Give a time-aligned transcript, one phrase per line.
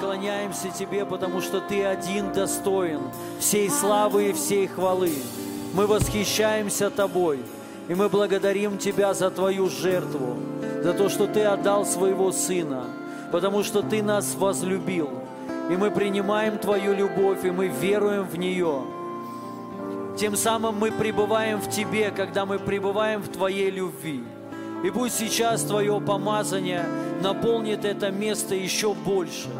[0.00, 3.00] поклоняемся Тебе, потому что Ты один достоин
[3.38, 5.12] всей славы и всей хвалы.
[5.74, 7.40] Мы восхищаемся Тобой,
[7.88, 10.36] и мы благодарим Тебя за Твою жертву,
[10.82, 12.86] за то, что Ты отдал своего Сына,
[13.30, 15.10] потому что Ты нас возлюбил.
[15.70, 18.82] И мы принимаем Твою любовь, и мы веруем в нее.
[20.18, 24.24] Тем самым мы пребываем в Тебе, когда мы пребываем в Твоей любви.
[24.82, 26.86] И пусть сейчас Твое помазание
[27.22, 29.50] наполнит это место еще больше.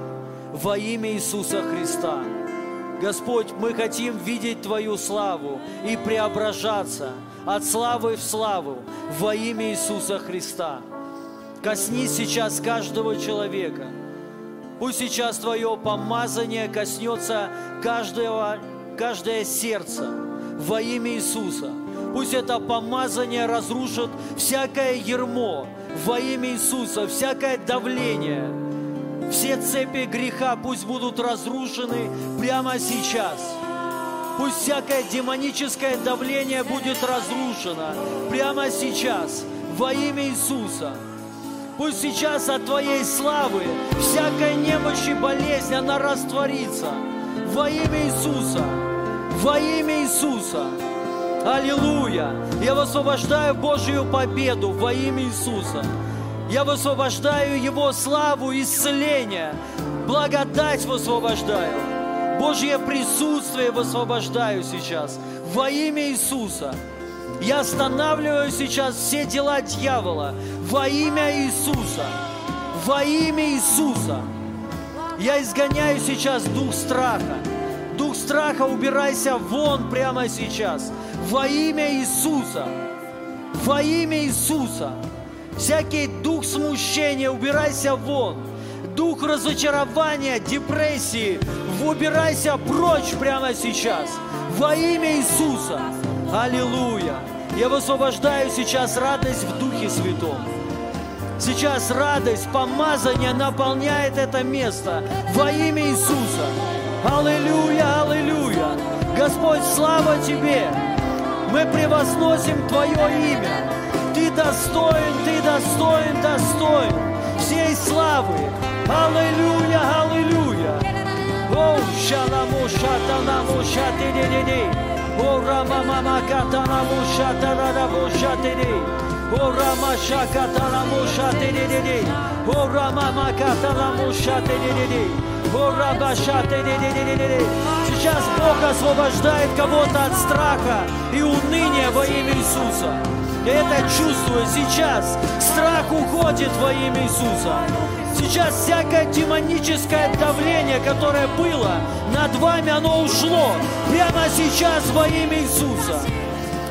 [0.62, 2.22] Во имя Иисуса Христа.
[3.00, 7.12] Господь, мы хотим видеть Твою славу и преображаться
[7.46, 8.76] от славы в славу
[9.18, 10.80] во имя Иисуса Христа.
[11.62, 13.86] Коснись сейчас каждого человека.
[14.78, 17.48] Пусть сейчас Твое помазание коснется
[17.82, 18.58] каждого,
[18.98, 20.10] каждое сердце
[20.58, 21.70] во имя Иисуса.
[22.12, 25.66] Пусть это помазание разрушит всякое ермо
[26.04, 28.69] во имя Иисуса, всякое давление.
[29.30, 33.54] Все цепи греха пусть будут разрушены прямо сейчас.
[34.38, 37.94] Пусть всякое демоническое давление будет разрушено
[38.30, 39.44] прямо сейчас
[39.76, 40.94] во имя Иисуса.
[41.78, 43.62] Пусть сейчас от Твоей славы
[44.00, 46.88] всякая немощь и болезнь, она растворится
[47.52, 48.64] во имя Иисуса.
[49.42, 50.66] Во имя Иисуса.
[51.46, 52.34] Аллилуйя!
[52.62, 55.84] Я высвобождаю Божью победу во имя Иисуса.
[56.50, 59.54] Я высвобождаю Его славу, исцеление,
[60.08, 61.78] благодать высвобождаю.
[62.40, 65.20] Божье присутствие высвобождаю сейчас
[65.54, 66.74] во имя Иисуса.
[67.40, 72.06] Я останавливаю сейчас все дела дьявола во имя Иисуса.
[72.84, 74.20] Во имя Иисуса.
[75.20, 77.36] Я изгоняю сейчас дух страха.
[77.96, 80.90] Дух страха, убирайся вон прямо сейчас.
[81.28, 82.66] Во имя Иисуса.
[83.64, 84.92] Во имя Иисуса.
[85.60, 88.36] Всякий дух смущения, убирайся вон.
[88.96, 91.38] Дух разочарования, депрессии,
[91.86, 94.08] убирайся прочь прямо сейчас.
[94.56, 95.78] Во имя Иисуса.
[96.32, 97.16] Аллилуйя.
[97.58, 100.38] Я высвобождаю сейчас радость в Духе Святом.
[101.38, 105.04] Сейчас радость, помазание наполняет это место
[105.34, 106.46] во имя Иисуса.
[107.04, 108.78] Аллилуйя, аллилуйя.
[109.14, 110.70] Господь, слава Тебе.
[111.52, 112.94] Мы превозносим Твое
[113.32, 113.79] имя.
[114.30, 116.94] Ты достоин, Ты достоин, достоин
[117.38, 118.38] всей славы.
[118.88, 120.78] Аллилуйя, аллилуйя.
[121.52, 124.70] О, шаламу, шатанаму, шатидидиди.
[125.18, 128.72] О, рамамама, катанаму, шатарадабу, шатиди.
[129.32, 132.06] О, рама, шакатанаму, шатидидиди.
[132.46, 135.10] О, рамама, катанаму, шатидидиди.
[135.52, 137.44] О, раба, шатидидидиди.
[137.88, 143.19] Сейчас Бог освобождает кого-то от страха и уныния во имя Иисуса.
[143.44, 145.16] Я это чувствую сейчас.
[145.40, 147.56] Страх уходит во имя Иисуса.
[148.18, 151.76] Сейчас всякое демоническое давление, которое было
[152.14, 153.52] над вами, оно ушло.
[153.90, 156.00] Прямо сейчас во имя Иисуса.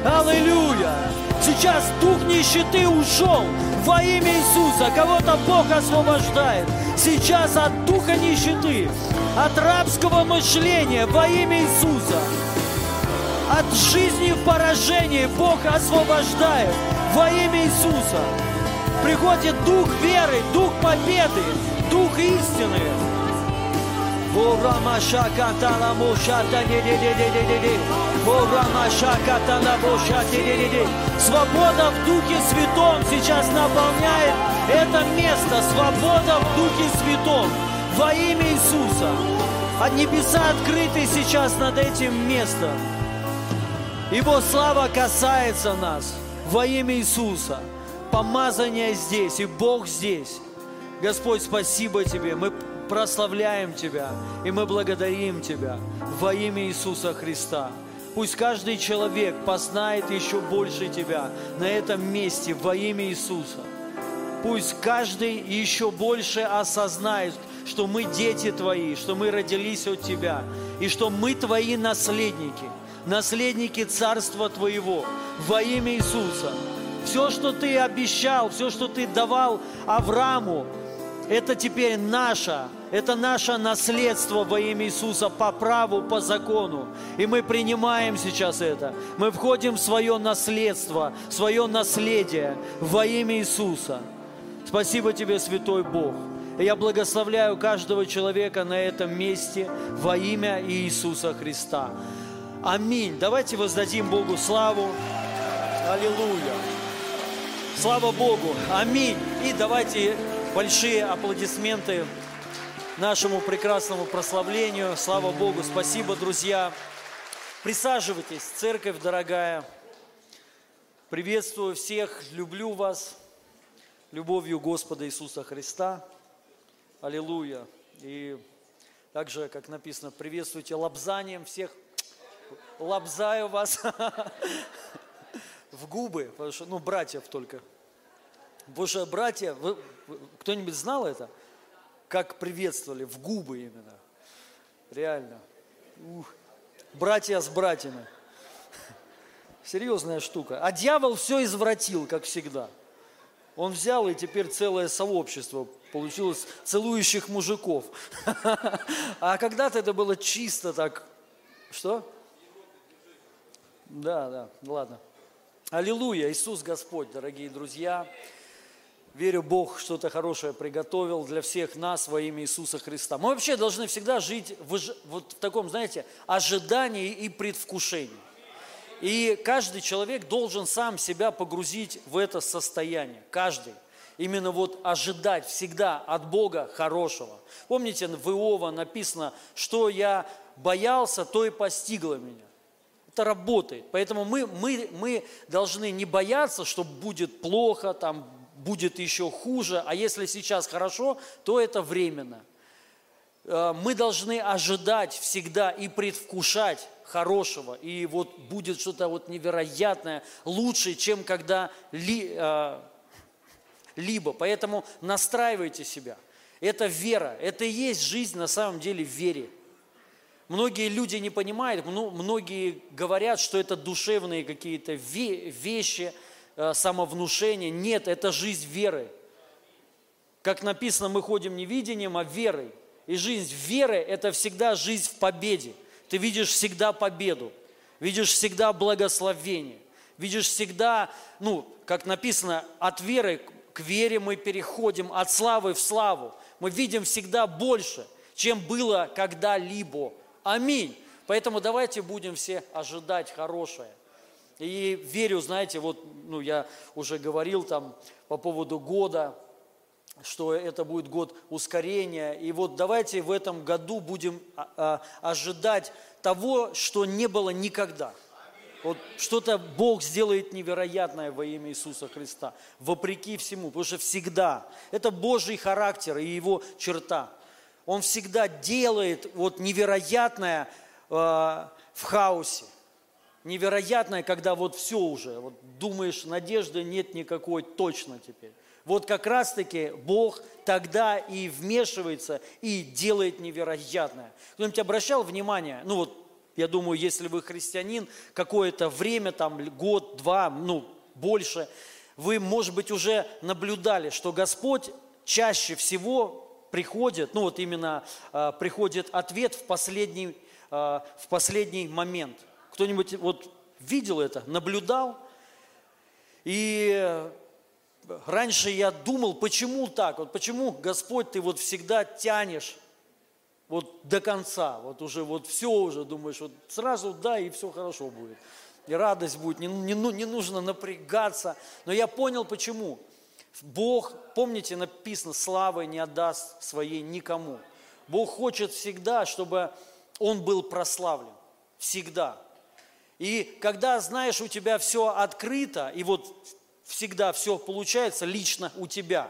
[0.06, 0.94] Аллилуйя.
[1.42, 3.46] Сейчас дух нищеты ушел
[3.86, 4.92] во имя Иисуса.
[4.96, 6.68] Кого-то Бог освобождает.
[6.96, 8.90] Сейчас от духа нищеты,
[9.38, 12.20] от рабского мышления во имя Иисуса.
[13.52, 16.70] От жизни в поражении Бог освобождает
[17.16, 18.22] во имя Иисуса.
[19.04, 21.42] Приходит дух веры, дух победы,
[21.90, 22.80] дух истины.
[31.18, 34.36] Свобода в Духе Святом сейчас наполняет
[34.72, 35.64] это место.
[35.74, 37.50] Свобода в Духе Святом
[37.98, 39.10] во имя Иисуса.
[39.82, 42.99] А небеса открыты сейчас над этим местом.
[44.12, 46.16] Его слава касается нас
[46.50, 47.60] во имя Иисуса.
[48.12, 50.40] Помазание здесь, и Бог здесь.
[51.00, 52.34] Господь, спасибо Тебе.
[52.34, 52.50] Мы
[52.90, 54.10] прославляем Тебя,
[54.44, 55.78] и мы благодарим Тебя
[56.20, 57.72] во имя Иисуса Христа.
[58.16, 61.30] Пусть каждый человек познает еще больше Тебя
[61.60, 63.60] на этом месте во имя Иисуса.
[64.42, 70.42] Пусть каждый еще больше осознает, что мы дети Твои, что мы родились от Тебя,
[70.80, 72.66] и что мы Твои наследники,
[73.10, 75.06] наследники Царства Твоего
[75.48, 76.54] во имя Иисуса.
[77.04, 80.66] Все, что Ты обещал, все, что Ты давал Аврааму,
[81.28, 86.88] это теперь наше, это наше наследство во имя Иисуса по праву, по закону.
[87.18, 88.94] И мы принимаем сейчас это.
[89.18, 94.02] Мы входим в свое наследство, в свое наследие во имя Иисуса.
[94.66, 96.14] Спасибо Тебе, Святой Бог.
[96.58, 101.92] Я благословляю каждого человека на этом месте во имя Иисуса Христа.
[102.62, 103.18] Аминь.
[103.18, 104.92] Давайте воздадим Богу славу.
[105.88, 106.56] Аллилуйя.
[107.78, 108.54] Слава Богу.
[108.70, 109.18] Аминь.
[109.46, 110.18] И давайте
[110.54, 112.06] большие аплодисменты
[112.98, 114.98] нашему прекрасному прославлению.
[114.98, 116.74] Слава Богу, спасибо, друзья.
[117.64, 119.64] Присаживайтесь, церковь дорогая.
[121.10, 123.18] Приветствую всех, люблю вас
[124.12, 126.06] любовью Господа Иисуса Христа.
[127.00, 127.66] Аллилуйя.
[128.02, 128.38] И
[129.14, 131.72] также, как написано, приветствуйте лобзанием всех.
[132.80, 133.80] Лобзаю вас
[135.72, 137.60] в губы, потому что, ну, братьев только.
[138.68, 139.78] Потому что братья, вы,
[140.40, 141.30] кто-нибудь знал это?
[142.08, 143.94] Как приветствовали, в губы именно.
[144.92, 145.40] Реально.
[146.16, 146.34] Ух.
[146.94, 148.08] Братья с братьями.
[149.64, 150.64] Серьезная штука.
[150.64, 152.70] А дьявол все извратил, как всегда.
[153.56, 157.86] Он взял, и теперь целое сообщество получилось целующих мужиков.
[159.20, 161.04] А когда-то это было чисто так.
[161.72, 162.10] Что?
[163.90, 165.00] Да, да, ладно.
[165.72, 168.08] Аллилуйя, Иисус Господь, дорогие друзья.
[169.16, 173.18] Верю, Бог что-то хорошее приготовил для всех нас во имя Иисуса Христа.
[173.18, 178.16] Мы вообще должны всегда жить в, вот в таком, знаете, ожидании и предвкушении.
[179.02, 183.24] И каждый человек должен сам себя погрузить в это состояние.
[183.32, 183.74] Каждый.
[184.20, 187.40] Именно вот ожидать всегда от Бога хорошего.
[187.68, 192.49] Помните, в Иова написано, что я боялся, то и постигло меня.
[193.20, 193.84] Это работает.
[193.92, 199.94] Поэтому мы, мы, мы должны не бояться, что будет плохо, там, будет еще хуже, а
[199.94, 202.42] если сейчас хорошо, то это временно.
[203.44, 210.96] Э, мы должны ожидать всегда и предвкушать хорошего, и вот будет что-то вот невероятное, лучше,
[210.96, 212.80] чем когда ли, э,
[213.98, 214.32] либо.
[214.32, 216.18] Поэтому настраивайте себя.
[216.62, 219.50] Это вера, это и есть жизнь на самом деле в вере.
[220.50, 226.14] Многие люди не понимают, многие говорят, что это душевные какие-то вещи–
[226.62, 227.70] Э, самовнушение.
[227.70, 229.10] Нет, это жизнь веры.
[230.42, 232.70] Как написано, мы ходим не видением, а верой.
[233.08, 235.72] И жизнь веры– это всегда жизнь в победе.
[236.10, 237.54] Ты видишь всегда победу,
[238.02, 239.78] видишь всегда благословение,
[240.18, 241.10] видишь всегда,
[241.40, 243.40] ну, как написано, от веры
[243.72, 246.36] к вере мы переходим, от славы в славу.
[246.60, 248.06] Мы видим всегда больше,
[248.36, 250.12] чем было когда-либо.
[250.44, 250.98] Аминь.
[251.28, 253.90] Поэтому давайте будем все ожидать хорошее.
[254.58, 256.66] И верю, знаете, вот ну, я
[256.96, 257.96] уже говорил там
[258.28, 259.36] по поводу года,
[260.22, 262.34] что это будет год ускорения.
[262.34, 268.14] И вот давайте в этом году будем а, а, ожидать того, что не было никогда.
[268.84, 275.12] Вот что-то Бог сделает невероятное во имя Иисуса Христа, вопреки всему, потому что всегда, это
[275.12, 277.30] Божий характер и его черта.
[277.90, 280.70] Он всегда делает вот невероятное
[281.10, 282.66] э, в хаосе
[283.44, 288.52] невероятное, когда вот все уже, вот думаешь, надежды нет никакой точно теперь.
[288.86, 294.32] Вот как раз-таки Бог тогда и вмешивается и делает невероятное.
[294.54, 296.16] Кто-нибудь обращал внимание, ну вот,
[296.58, 300.86] я думаю, если вы христианин, какое-то время, там, год, два, ну,
[301.16, 301.68] больше,
[302.18, 304.92] вы, может быть, уже наблюдали, что Господь
[305.26, 310.36] чаще всего приходит, ну вот именно э, приходит ответ в последний,
[310.72, 312.38] э, в последний момент–
[312.80, 313.52] кто-нибудь вот
[313.82, 315.18] видел это, наблюдал?
[316.46, 317.30] И
[318.26, 320.20] раньше я думал, почему так?
[320.20, 322.78] Вот почему, Господь, ты вот всегда тянешь
[323.68, 328.08] вот до конца, вот уже вот все уже думаешь, вот сразу да, и все хорошо
[328.08, 328.38] будет.
[328.88, 331.58] И радость будет, не, не, не нужно напрягаться.
[331.86, 332.98] Но я понял, почему.
[333.62, 337.60] Бог, помните, написано, славы не отдаст своей никому.
[338.08, 339.72] Бог хочет всегда, чтобы
[340.20, 341.34] Он был прославлен.
[341.78, 342.38] Всегда.
[343.20, 346.36] И когда, знаешь, у тебя все открыто, и вот
[346.86, 349.30] всегда все получается лично у тебя,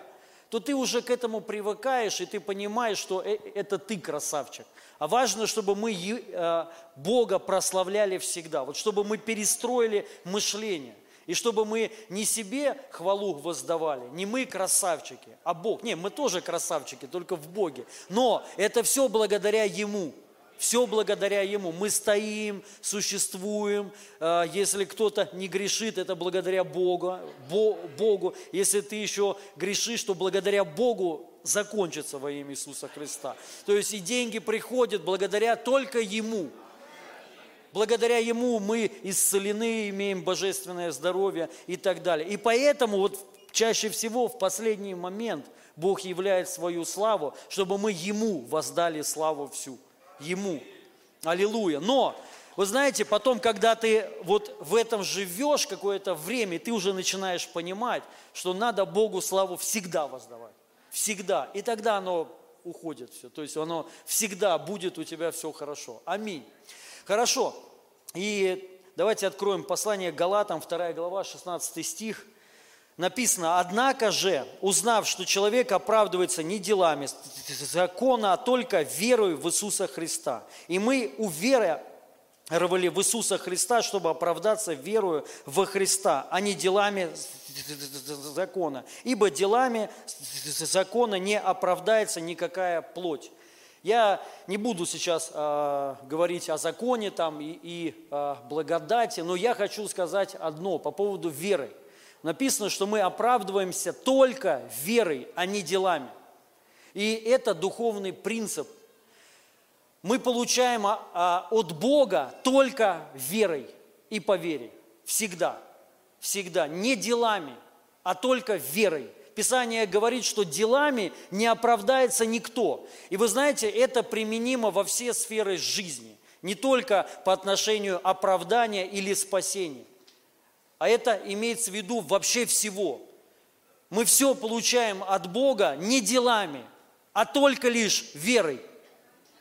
[0.50, 4.66] то ты уже к этому привыкаешь, и ты понимаешь, что э, это ты красавчик.
[4.98, 10.96] А важно, чтобы мы э, Бога прославляли всегда, вот чтобы мы перестроили мышление.
[11.30, 15.84] И чтобы мы не себе хвалу воздавали, не мы красавчики, а Бог.
[15.84, 17.86] Не, мы тоже красавчики, только в Боге.
[18.10, 20.12] Но это все благодаря Ему.
[20.58, 21.72] Все благодаря Ему.
[21.72, 23.92] Мы стоим, существуем.
[24.20, 27.20] А, если кто-то не грешит, это благодаря Богу.
[27.48, 28.34] Богу.
[28.52, 33.36] Если ты еще грешишь, то благодаря Богу закончится во имя Иисуса Христа.
[33.68, 36.50] То есть и деньги приходят благодаря только Ему.
[37.72, 42.28] Благодаря Ему мы исцелены, имеем божественное здоровье и так далее.
[42.28, 43.18] И поэтому вот
[43.52, 45.46] чаще всего в последний момент
[45.76, 49.78] Бог являет свою славу, чтобы мы Ему воздали славу всю.
[50.20, 50.62] Ему.
[51.24, 51.80] Аллилуйя.
[51.80, 52.20] Но,
[52.56, 58.04] вы знаете, потом, когда ты вот в этом живешь какое-то время, ты уже начинаешь понимать,
[58.34, 60.54] что надо Богу славу всегда воздавать.
[60.90, 61.50] Всегда.
[61.54, 62.28] И тогда оно
[62.64, 63.30] уходит все.
[63.30, 66.02] То есть оно всегда будет у тебя все хорошо.
[66.06, 66.46] Аминь.
[67.10, 67.56] Хорошо.
[68.14, 72.24] И давайте откроем послание Галатам, 2 глава, 16 стих.
[72.98, 77.10] Написано, однако же, узнав, что человек оправдывается не делами
[77.48, 80.44] закона, а только верой в Иисуса Христа.
[80.68, 87.10] И мы уверовали в Иисуса Христа, чтобы оправдаться верою во Христа, а не делами
[88.36, 88.86] закона.
[89.04, 89.90] Ибо делами
[90.46, 93.32] закона не оправдается никакая плоть.
[93.84, 99.54] Я не буду сейчас э, говорить о законе там и, и э, благодати, но я
[99.54, 101.72] хочу сказать одно по поводу веры.
[102.22, 106.10] Написано, что мы оправдываемся только верой, а не делами.
[106.94, 108.68] И это духовный принцип.
[110.02, 113.70] Мы получаем а, от Бога только верой
[114.10, 114.72] и по вере.
[115.06, 115.62] Всегда.
[116.20, 116.68] Всегда.
[116.68, 117.56] Не делами,
[118.04, 119.10] а только верой.
[119.40, 122.86] Писание говорит, что делами не оправдается никто.
[123.10, 129.14] И вы знаете, это применимо во все сферы жизни, не только по отношению оправдания или
[129.14, 129.86] спасения.
[130.78, 133.00] А это имеется в виду вообще всего.
[133.90, 136.66] Мы все получаем от Бога не делами,
[137.14, 138.62] а только лишь верой.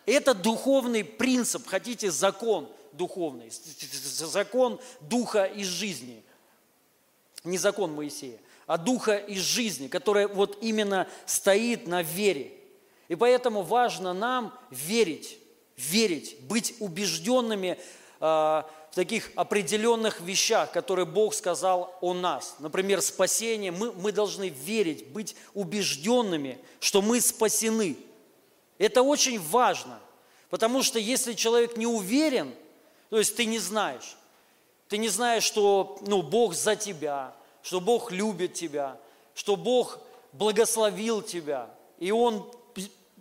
[0.07, 6.23] Это духовный принцип, хотите, закон духовный, закон духа и жизни.
[7.43, 12.53] Не закон Моисея а духа из жизни, которая вот именно стоит на вере.
[13.09, 15.39] И поэтому важно нам верить,
[15.79, 17.83] верить, быть убежденными э,
[18.21, 22.57] в таких определенных вещах, которые Бог сказал о нас.
[22.59, 23.73] Например, спасение.
[23.73, 27.97] Мы, мы должны верить, быть убежденными, что мы спасены.
[28.77, 29.99] Это очень важно,
[30.51, 32.55] потому что если человек не уверен,
[33.09, 34.19] то есть ты не знаешь,
[34.91, 38.99] ты не знаешь, что ну, Бог за тебя, что Бог любит тебя,
[39.35, 39.99] что Бог
[40.33, 42.51] благословил тебя, и Он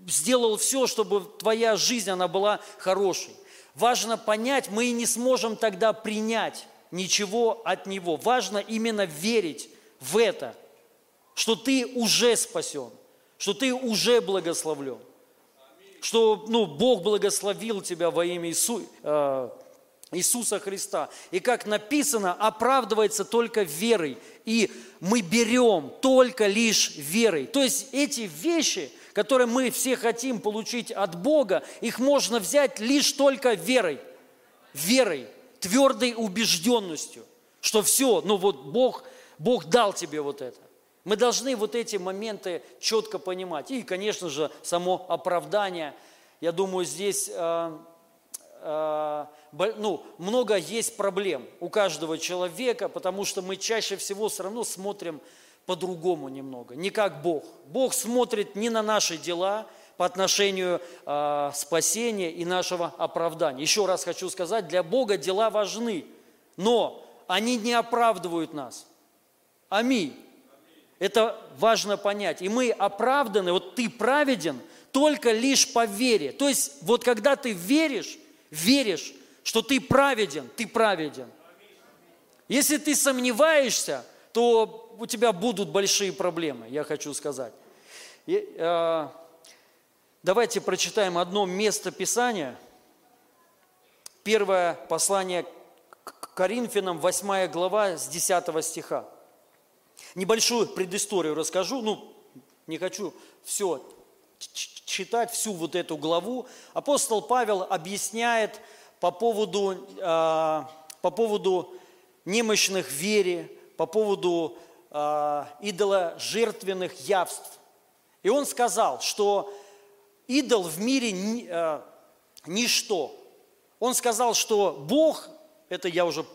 [0.08, 3.36] сделал все, чтобы твоя жизнь, она была хорошей.
[3.76, 8.16] Важно понять, мы и не сможем тогда принять ничего от Него.
[8.16, 10.56] Важно именно верить в это,
[11.36, 12.90] что ты уже спасен,
[13.38, 14.98] что ты уже благословлен,
[16.02, 18.86] что ну, Бог благословил тебя во имя Иисуса.
[20.12, 21.10] Иисуса Христа.
[21.32, 24.18] И как написано, оправдывается только верой.
[24.46, 27.46] И мы берем только лишь верой.
[27.46, 33.12] То есть эти вещи, которые мы все хотим получить от Бога, их можно взять лишь
[33.12, 34.00] только верой.
[34.74, 35.28] Верой,
[35.60, 37.26] твердой убежденностью,
[37.60, 39.04] что все, ну вот Бог,
[39.38, 40.60] Бог дал тебе вот это.
[41.04, 43.72] Мы должны вот эти моменты четко понимать.
[43.72, 45.94] И, конечно же, само оправдание.
[46.42, 47.78] Я думаю, здесь э,
[49.52, 55.22] ну, много есть проблем у каждого человека, потому что мы чаще всего все равно смотрим
[55.66, 57.44] по-другому немного, не как Бог.
[57.68, 63.64] Бог смотрит не на наши дела по отношению э, спасения и нашего оправдания.
[63.64, 66.06] Еще раз хочу сказать, для Бога дела важны,
[66.56, 68.88] но они не оправдывают нас.
[69.70, 70.16] Аминь.
[71.00, 72.42] Это важно понять.
[72.42, 74.60] И мы оправданы, вот ты праведен
[74.92, 76.32] только лишь по вере.
[76.32, 78.18] То есть вот когда ты веришь,
[78.50, 79.14] веришь,
[79.44, 81.30] что ты праведен, ты праведен.
[82.48, 87.54] Если ты сомневаешься, то у тебя будут большие проблемы, я хочу сказать.
[88.26, 89.08] И, э,
[90.24, 92.58] давайте прочитаем одно место Писания.
[94.24, 95.46] Первое послание
[96.04, 99.06] к Коринфянам, 8 глава, с 10 стиха.
[100.16, 102.14] Небольшую предысторию расскажу, ну,
[102.66, 103.14] не хочу
[103.44, 103.82] все
[104.40, 106.48] читать, всю вот эту главу.
[106.74, 108.60] Апостол Павел объясняет,
[109.00, 110.64] по поводу, э,
[111.02, 111.74] по поводу
[112.26, 114.58] немощных вере, по поводу
[114.90, 117.60] э, идоложертвенных явств.
[118.24, 119.54] И он сказал, что
[120.28, 121.12] идол в мире
[121.48, 121.82] э,
[122.48, 123.16] ничто.
[123.80, 125.30] Он сказал, что Бог,
[125.70, 126.26] это я уже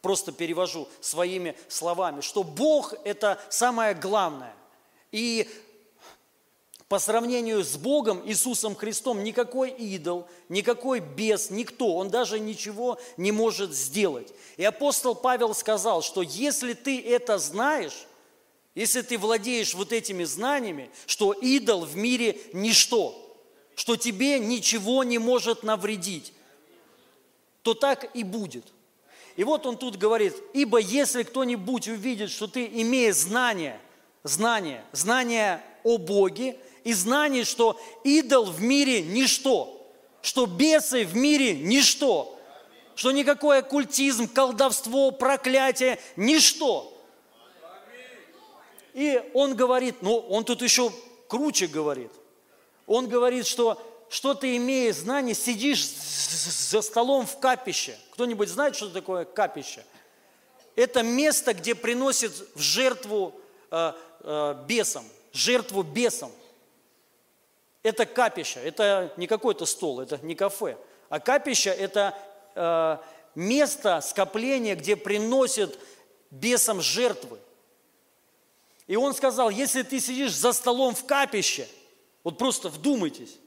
[0.00, 4.52] просто перевожу своими словами, что Бог– это самое главное.
[5.12, 5.48] И
[6.88, 13.30] по сравнению с Богом, Иисусом Христом, никакой идол, никакой бес, никто, он даже ничего не
[13.30, 14.32] может сделать.
[14.56, 18.06] И апостол Павел сказал, что если ты это знаешь,
[18.74, 23.36] если ты владеешь вот этими знаниями, что идол в мире ничто,
[23.74, 26.32] что тебе ничего не может навредить,
[27.62, 28.64] то так и будет.
[29.36, 33.78] И вот он тут говорит, ибо если кто-нибудь увидит, что ты, имея знание,
[34.22, 36.56] знание, знание о Боге,
[36.88, 39.86] и знание, что идол в мире ничто,
[40.22, 42.40] что бесы в мире ничто,
[42.94, 46.98] что никакой оккультизм, колдовство, проклятие– ничто.
[48.94, 50.90] И он говорит, ну, он тут еще
[51.28, 52.10] круче говорит.
[52.86, 53.78] Он говорит, что
[54.08, 57.98] что ты, имея знание, сидишь за столом в капище.
[58.12, 59.84] Кто-нибудь знает, что такое капище?
[60.74, 63.38] Это место, где приносят в жертву
[63.70, 65.04] э, э, бесам,
[65.34, 66.32] жертву бесам.
[67.88, 70.76] Это капище, это не какой-то стол, это не кафе.
[71.08, 72.14] А капище– это
[72.54, 72.98] э,
[73.34, 75.78] место скопления, где приносят
[76.30, 77.38] бесам жертвы.
[78.86, 81.66] И он сказал, если ты сидишь за столом в капище,
[82.24, 83.38] вот просто вдумайтесь,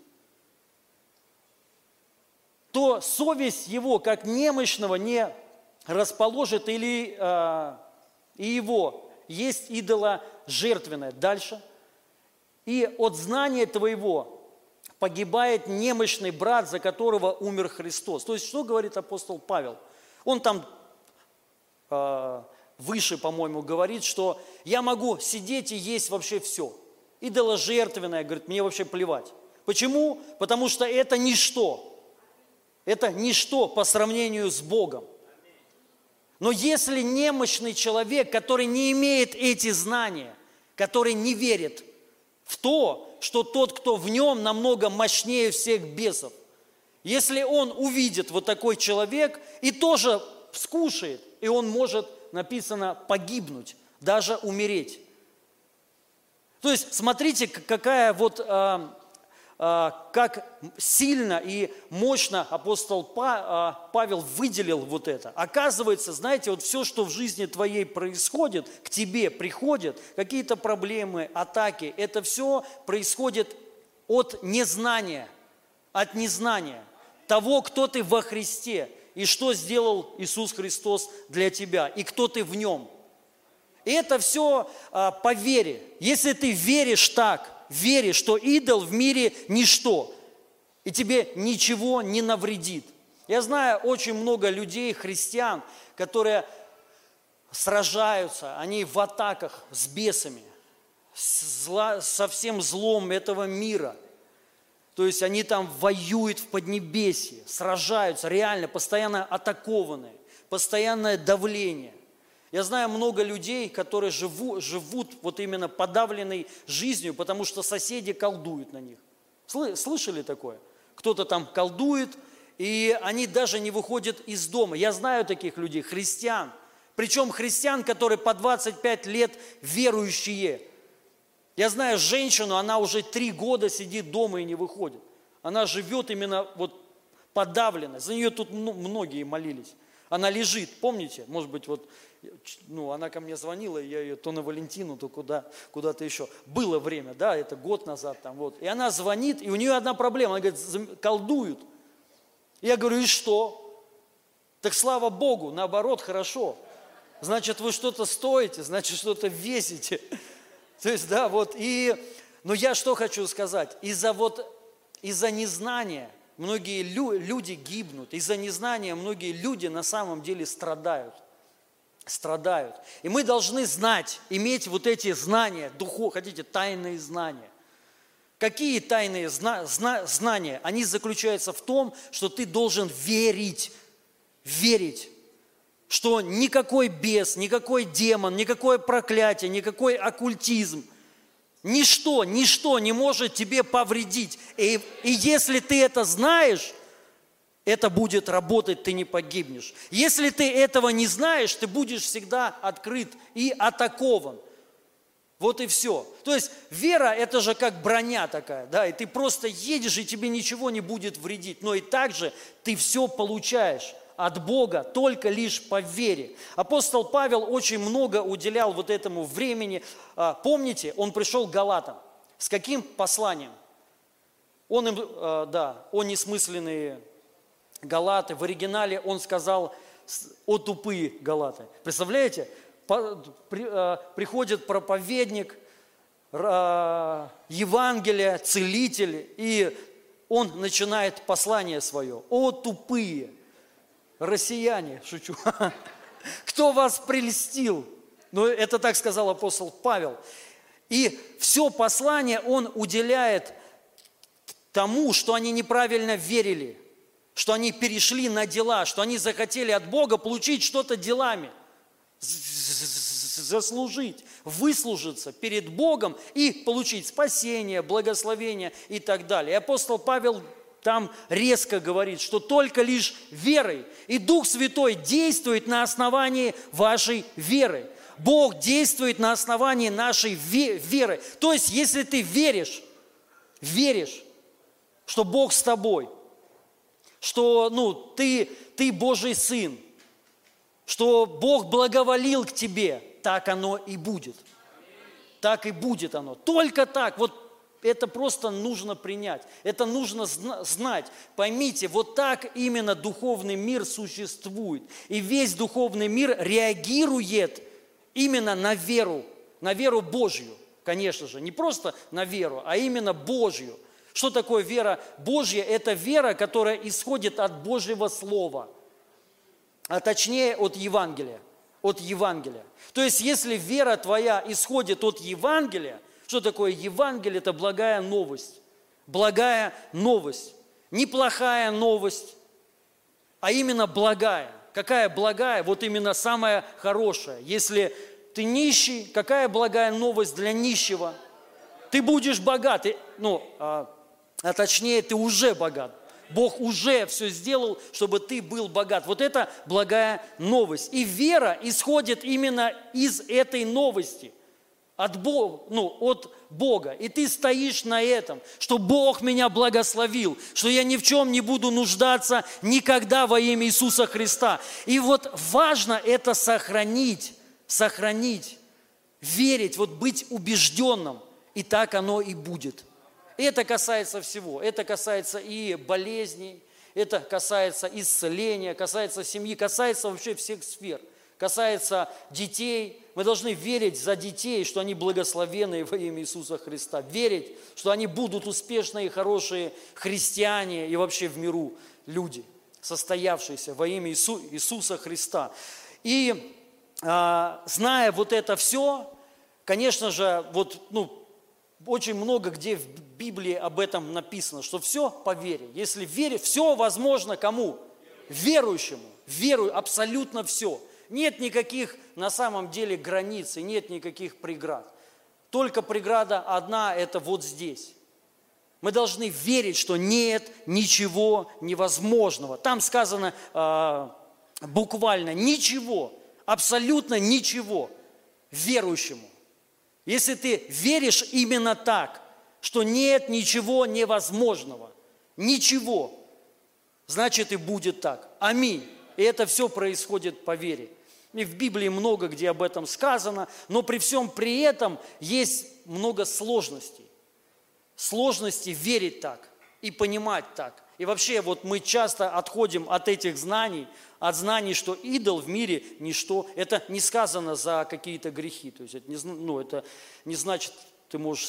[2.72, 5.32] то совесть его, как немощного, не
[5.86, 7.78] расположит или э,
[8.38, 11.12] и его есть идола жертвенное.
[11.12, 11.62] Дальше.
[12.72, 14.40] И от знания твоего
[14.98, 18.24] погибает немощный брат, за которого умер Христос.
[18.24, 19.78] То есть, что говорит апостол Павел?
[20.24, 20.66] Он там
[21.90, 22.44] э,
[22.78, 26.74] выше, по-моему, говорит, что я могу сидеть и есть вообще все.
[27.20, 29.34] Идола жертвенное, говорит, мне вообще плевать.
[29.66, 30.22] Почему?
[30.40, 32.02] Потому что это ничто.
[32.86, 35.04] Это ничто по сравнению с Богом.
[36.40, 40.34] Но если немощный человек, который не имеет эти знания,
[40.78, 41.84] который не верит
[42.52, 46.34] в то, что тот, кто в нем, намного мощнее всех бесов,
[47.02, 54.36] если он увидит вот такой человек и тоже скушает, и он может, написано, погибнуть, даже
[54.36, 55.00] умереть.
[56.60, 59.00] То есть, смотрите, какая вот а,
[59.62, 60.44] как
[60.80, 65.32] сильно и мощно апостол а, Павел выделил вот это.
[65.36, 71.94] Оказывается, знаете, вот все, что в жизни твоей происходит, к тебе приходит, какие-то проблемы, атаки,
[71.98, 73.56] это все происходит
[74.08, 75.30] от незнания,
[75.92, 76.84] от незнания
[77.28, 82.44] того, кто ты во Христе и что сделал Иисус Христос для тебя, и кто ты
[82.44, 82.90] в Нем.
[83.86, 85.84] И это все а, по вере.
[86.00, 90.14] Если ты веришь так– вере, что идол в мире ничто,
[90.84, 92.86] и тебе ничего не навредит.
[93.28, 95.62] Я знаю очень много людей, христиан,
[95.96, 96.46] которые
[97.52, 100.42] сражаются, они в атаках с бесами,
[101.14, 103.96] со всем злом этого мира.
[104.96, 110.12] То есть они там воюют в Поднебесье, сражаются, реально, постоянно атакованы,
[110.50, 111.94] постоянное давление.
[112.52, 118.74] Я знаю много людей, которые живу, живут вот именно подавленной жизнью, потому что соседи колдуют
[118.74, 118.98] на них.
[119.48, 120.60] Слышали такое?
[120.96, 122.10] Кто-то там колдует,
[122.58, 124.76] и они даже не выходят из дома.
[124.76, 126.52] Я знаю таких людей, христиан.
[126.96, 130.62] Причем христиан, которые по 25 лет верующие.
[131.56, 135.02] Я знаю женщину, она уже три года сидит дома и не выходит.
[135.42, 136.80] Она живет именно вот
[137.34, 138.00] подавлена.
[138.00, 139.74] За нее тут многие молились.
[140.12, 141.24] Она лежит, помните?
[141.30, 141.88] Может быть, вот
[142.68, 146.28] ну, она ко мне звонила, я ее то на Валентину, то куда, куда-то еще.
[146.46, 148.62] Было время, да, это год назад там вот.
[148.62, 151.60] И она звонит, и у нее одна проблема, она говорит, колдуют.
[152.60, 153.86] Я говорю, и что?
[154.60, 156.58] Так слава Богу, наоборот, хорошо.
[157.22, 160.02] Значит, вы что-то стоите, значит, что-то весите.
[160.82, 161.96] То есть, да, вот, и,
[162.44, 164.46] но я что хочу сказать, из-за вот,
[165.02, 171.14] из-за незнания многие люди гибнут, из-за незнания многие люди на самом деле страдают
[172.06, 172.76] страдают.
[173.04, 177.50] И мы должны знать, иметь вот эти знания, духу, хотите, тайные знания.
[178.38, 180.60] Какие тайные зна- зна- знания?
[180.64, 183.72] Они заключаются в том, что ты должен верить,
[184.44, 185.10] верить,
[185.88, 190.84] что никакой бес, никакой демон, никакое проклятие, никакой оккультизм,
[191.64, 194.40] ничто, ничто не может тебе повредить.
[194.58, 196.74] И, и если ты это знаешь,
[197.66, 199.74] это будет работать, ты не погибнешь.
[199.92, 204.40] Если ты этого не знаешь, ты будешь всегда открыт и атакован.
[205.38, 206.08] Вот и все.
[206.24, 210.30] То есть вера– это же как броня такая, да, и ты просто едешь, и тебе
[210.30, 211.64] ничего не будет вредить.
[211.64, 212.32] Но и также
[212.64, 213.96] ты все получаешь
[214.26, 216.36] от Бога только лишь по вере.
[216.56, 219.84] Апостол Павел очень много уделял вот этому времени.
[220.16, 221.98] А, помните, он пришел к Галатам.
[222.38, 223.52] С каким посланием?
[224.70, 227.00] Он им, а, да, о несмысленные
[227.82, 229.74] Галаты, в оригинале он сказал
[230.46, 231.64] «о тупые Галаты».
[231.84, 232.48] Представляете?
[232.88, 235.58] Э, приходит проповедник,
[236.34, 239.78] Евангелие, целитель, и
[240.30, 242.24] он начинает послание свое.
[242.30, 243.32] «О тупые
[244.22, 245.36] россияне!» Шучу.
[246.46, 247.86] «Кто вас прельстил?»
[248.32, 250.18] Ну, это так сказал апостол Павел.
[250.88, 253.54] И все послание он уделяет
[254.72, 256.78] тому, что они неправильно верили–
[257.34, 261.50] что они перешли на дела, что они захотели от Бога получить что-то делами,
[262.20, 269.54] заслужить, выслужиться перед Богом и получить спасение, благословение и так далее.
[269.54, 270.44] И апостол Павел
[270.82, 273.86] там резко говорит, что только лишь верой.
[274.08, 277.90] И Дух Святой действует на основании вашей веры.
[278.18, 281.22] Бог действует на основании нашей веры.
[281.40, 282.82] То есть, если ты веришь,
[283.62, 284.24] веришь,
[285.06, 286.10] что Бог с тобой,
[287.20, 289.78] что ну, ты, ты Божий Сын,
[290.86, 294.36] что Бог благоволил к тебе, так оно и будет.
[295.42, 296.36] Так и будет оно.
[296.36, 297.18] Только так.
[297.18, 297.41] Вот
[297.82, 299.44] это просто нужно принять.
[299.64, 301.06] Это нужно знать.
[301.36, 304.84] Поймите, вот так именно духовный мир существует.
[305.08, 307.64] И весь духовный мир реагирует
[308.14, 309.24] именно на веру,
[309.62, 311.42] на веру Божью, конечно же.
[311.42, 313.78] Не просто на веру, а именно Божью.
[314.14, 315.64] Что такое вера Божья?
[315.64, 318.70] Это вера, которая исходит от Божьего Слова,
[319.88, 321.40] а точнее от Евангелия.
[321.82, 322.64] От Евангелия.
[322.94, 326.00] То есть, если вера твоя исходит от Евангелия–
[326.32, 327.40] что такое Евангелие?
[327.40, 328.62] Это благая новость.
[329.06, 330.56] Благая новость.
[330.90, 332.38] Неплохая новость,
[333.42, 334.50] а именно благая.
[334.74, 335.62] Какая благая?
[335.62, 337.42] Вот именно самая хорошая.
[337.42, 337.94] Если
[338.34, 341.14] ты нищий, какая благая новость для нищего?
[341.90, 342.88] Ты будешь богат.
[343.18, 343.94] Ну, а,
[344.42, 345.94] а точнее, ты уже богат.
[346.30, 349.06] Бог уже все сделал, чтобы ты был богат.
[349.06, 350.94] Вот это благая новость.
[350.94, 354.32] И вера исходит именно из этой новости–
[355.04, 356.92] от Бога, ну, от Бога.
[356.92, 361.42] И ты стоишь на этом, что Бог меня благословил, что я ни в чем не
[361.42, 364.62] буду нуждаться никогда во имя Иисуса Христа.
[364.86, 367.34] И вот важно это сохранить,
[367.66, 368.60] сохранить,
[369.22, 371.20] верить, вот быть убежденным.
[371.56, 372.86] И так оно и будет.
[373.38, 374.62] Это касается всего.
[374.62, 376.62] Это касается и болезней,
[376.94, 381.02] это касается исцеления, касается семьи, касается вообще всех сфер.
[381.40, 387.02] Касается детей, мы должны верить за детей, что они благословенные во имя Иисуса Христа.
[387.02, 391.74] Верить, что они будут успешные, хорошие христиане и вообще в миру
[392.06, 392.46] люди,
[392.80, 395.52] состоявшиеся во имя Иису, Иисуса Христа.
[396.04, 396.56] И
[397.02, 399.12] а, зная вот это все,
[399.66, 401.22] конечно же, вот, ну,
[401.86, 405.70] очень много где в Библии об этом написано, что все по вере.
[405.74, 407.80] Если верить, все возможно кому?
[408.30, 409.04] Верующему.
[409.28, 410.80] Верую абсолютно все.
[411.12, 414.90] Нет никаких на самом деле границ и нет никаких преград.
[415.50, 417.94] Только преграда одна– это вот здесь.
[418.80, 422.58] Мы должны верить, что нет ничего невозможного.
[422.58, 424.10] Там сказано э,
[424.68, 426.14] буквально ничего,
[426.46, 427.92] абсолютно ничего
[428.50, 429.28] верующему.
[430.06, 432.22] Если ты веришь именно так,
[432.62, 434.94] что нет ничего невозможного,
[435.36, 436.18] ничего,
[437.06, 438.30] значит и будет так.
[438.40, 438.90] Аминь.
[439.18, 440.90] И это все происходит по вере.
[441.34, 446.26] И в Библии много где об этом сказано, но при всем при этом есть много
[446.26, 447.06] сложностей.
[447.96, 449.50] Сложности верить так
[449.82, 450.84] и понимать так.
[450.98, 453.88] И вообще вот мы часто отходим от этих знаний,
[454.20, 456.48] от знаний, что идол в мире ничто.
[456.56, 458.70] Это не сказано за какие-то грехи.
[458.70, 459.84] То есть это не, ну, это
[460.26, 460.74] не значит,
[461.10, 461.48] ты можешь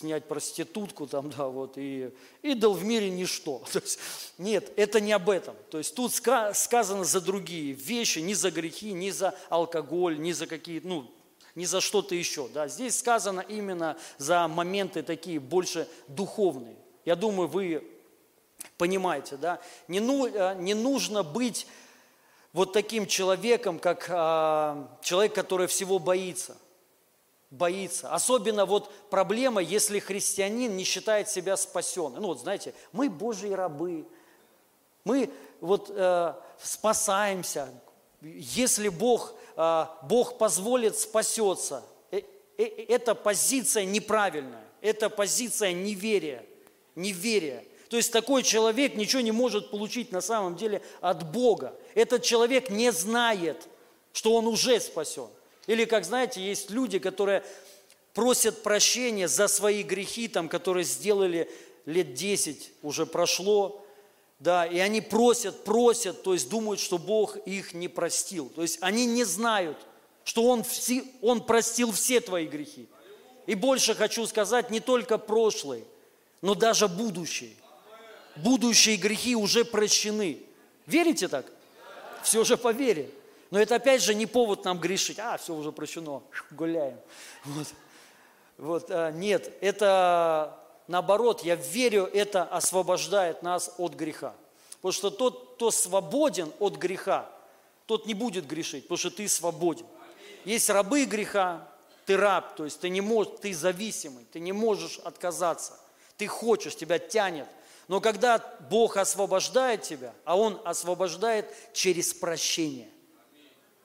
[0.00, 2.10] снять проститутку там, да, вот, и
[2.42, 3.62] идол в мире ничто.
[3.72, 3.98] То есть,
[4.38, 5.54] нет, это не об этом.
[5.70, 10.46] То есть тут сказано за другие вещи, не за грехи, не за алкоголь, не за
[10.46, 11.10] какие, ну,
[11.54, 12.48] не за что-то еще.
[12.48, 12.66] Да.
[12.68, 16.76] Здесь сказано именно за моменты такие больше духовные.
[17.04, 17.84] Я думаю, вы
[18.78, 19.60] понимаете, да.
[19.86, 21.66] Не, ну, э, не нужно быть
[22.52, 26.56] вот таким человеком, как а, человек, который всего боится–
[27.50, 28.12] боится.
[28.12, 32.22] Особенно вот проблема, если христианин не считает себя спасенным.
[32.22, 34.06] Ну вот знаете, мы Божьи рабы,
[35.04, 37.68] мы вот э, спасаемся.
[38.22, 41.82] Если Бог, э, Бог позволит, спасется.
[42.10, 42.20] Э,
[42.56, 46.44] э, эта позиция неправильная, это позиция неверия,
[46.94, 47.64] неверия.
[47.88, 51.74] То есть такой человек ничего не может получить на самом деле от Бога.
[51.96, 53.66] Этот человек не знает,
[54.12, 55.26] что он уже спасен.
[55.70, 57.44] Или, как знаете, есть люди, которые
[58.12, 61.48] просят прощения за свои грехи, там, которые сделали
[61.86, 63.86] лет 10, уже прошло,
[64.40, 68.48] да, и они просят, просят, то есть думают, что Бог их не простил.
[68.48, 69.78] То есть они не знают,
[70.24, 72.88] что Он, все, он простил все твои грехи.
[73.46, 75.84] И больше хочу сказать, не только прошлые,
[76.42, 77.54] но даже будущие.
[78.34, 80.40] Будущие грехи уже прощены.
[80.88, 81.46] Верите так?
[82.24, 82.74] Все же по.
[83.50, 85.18] Но это опять же не повод нам грешить.
[85.18, 86.98] А, все уже прощено, гуляем.
[87.44, 87.66] Вот.
[88.58, 94.34] Вот, а, нет, это наоборот, я верю, это освобождает нас от греха.
[94.76, 97.30] Потому что тот, кто свободен от греха,
[97.86, 99.86] тот не будет грешить, потому что ты свободен.
[100.44, 101.66] Есть рабы греха,
[102.06, 105.78] ты раб, то есть ты не можешь, ты зависимый, ты не можешь отказаться.
[106.16, 107.46] Ты хочешь, тебя тянет.
[107.88, 112.88] Но когда Бог освобождает тебя, а Он освобождает через прощение,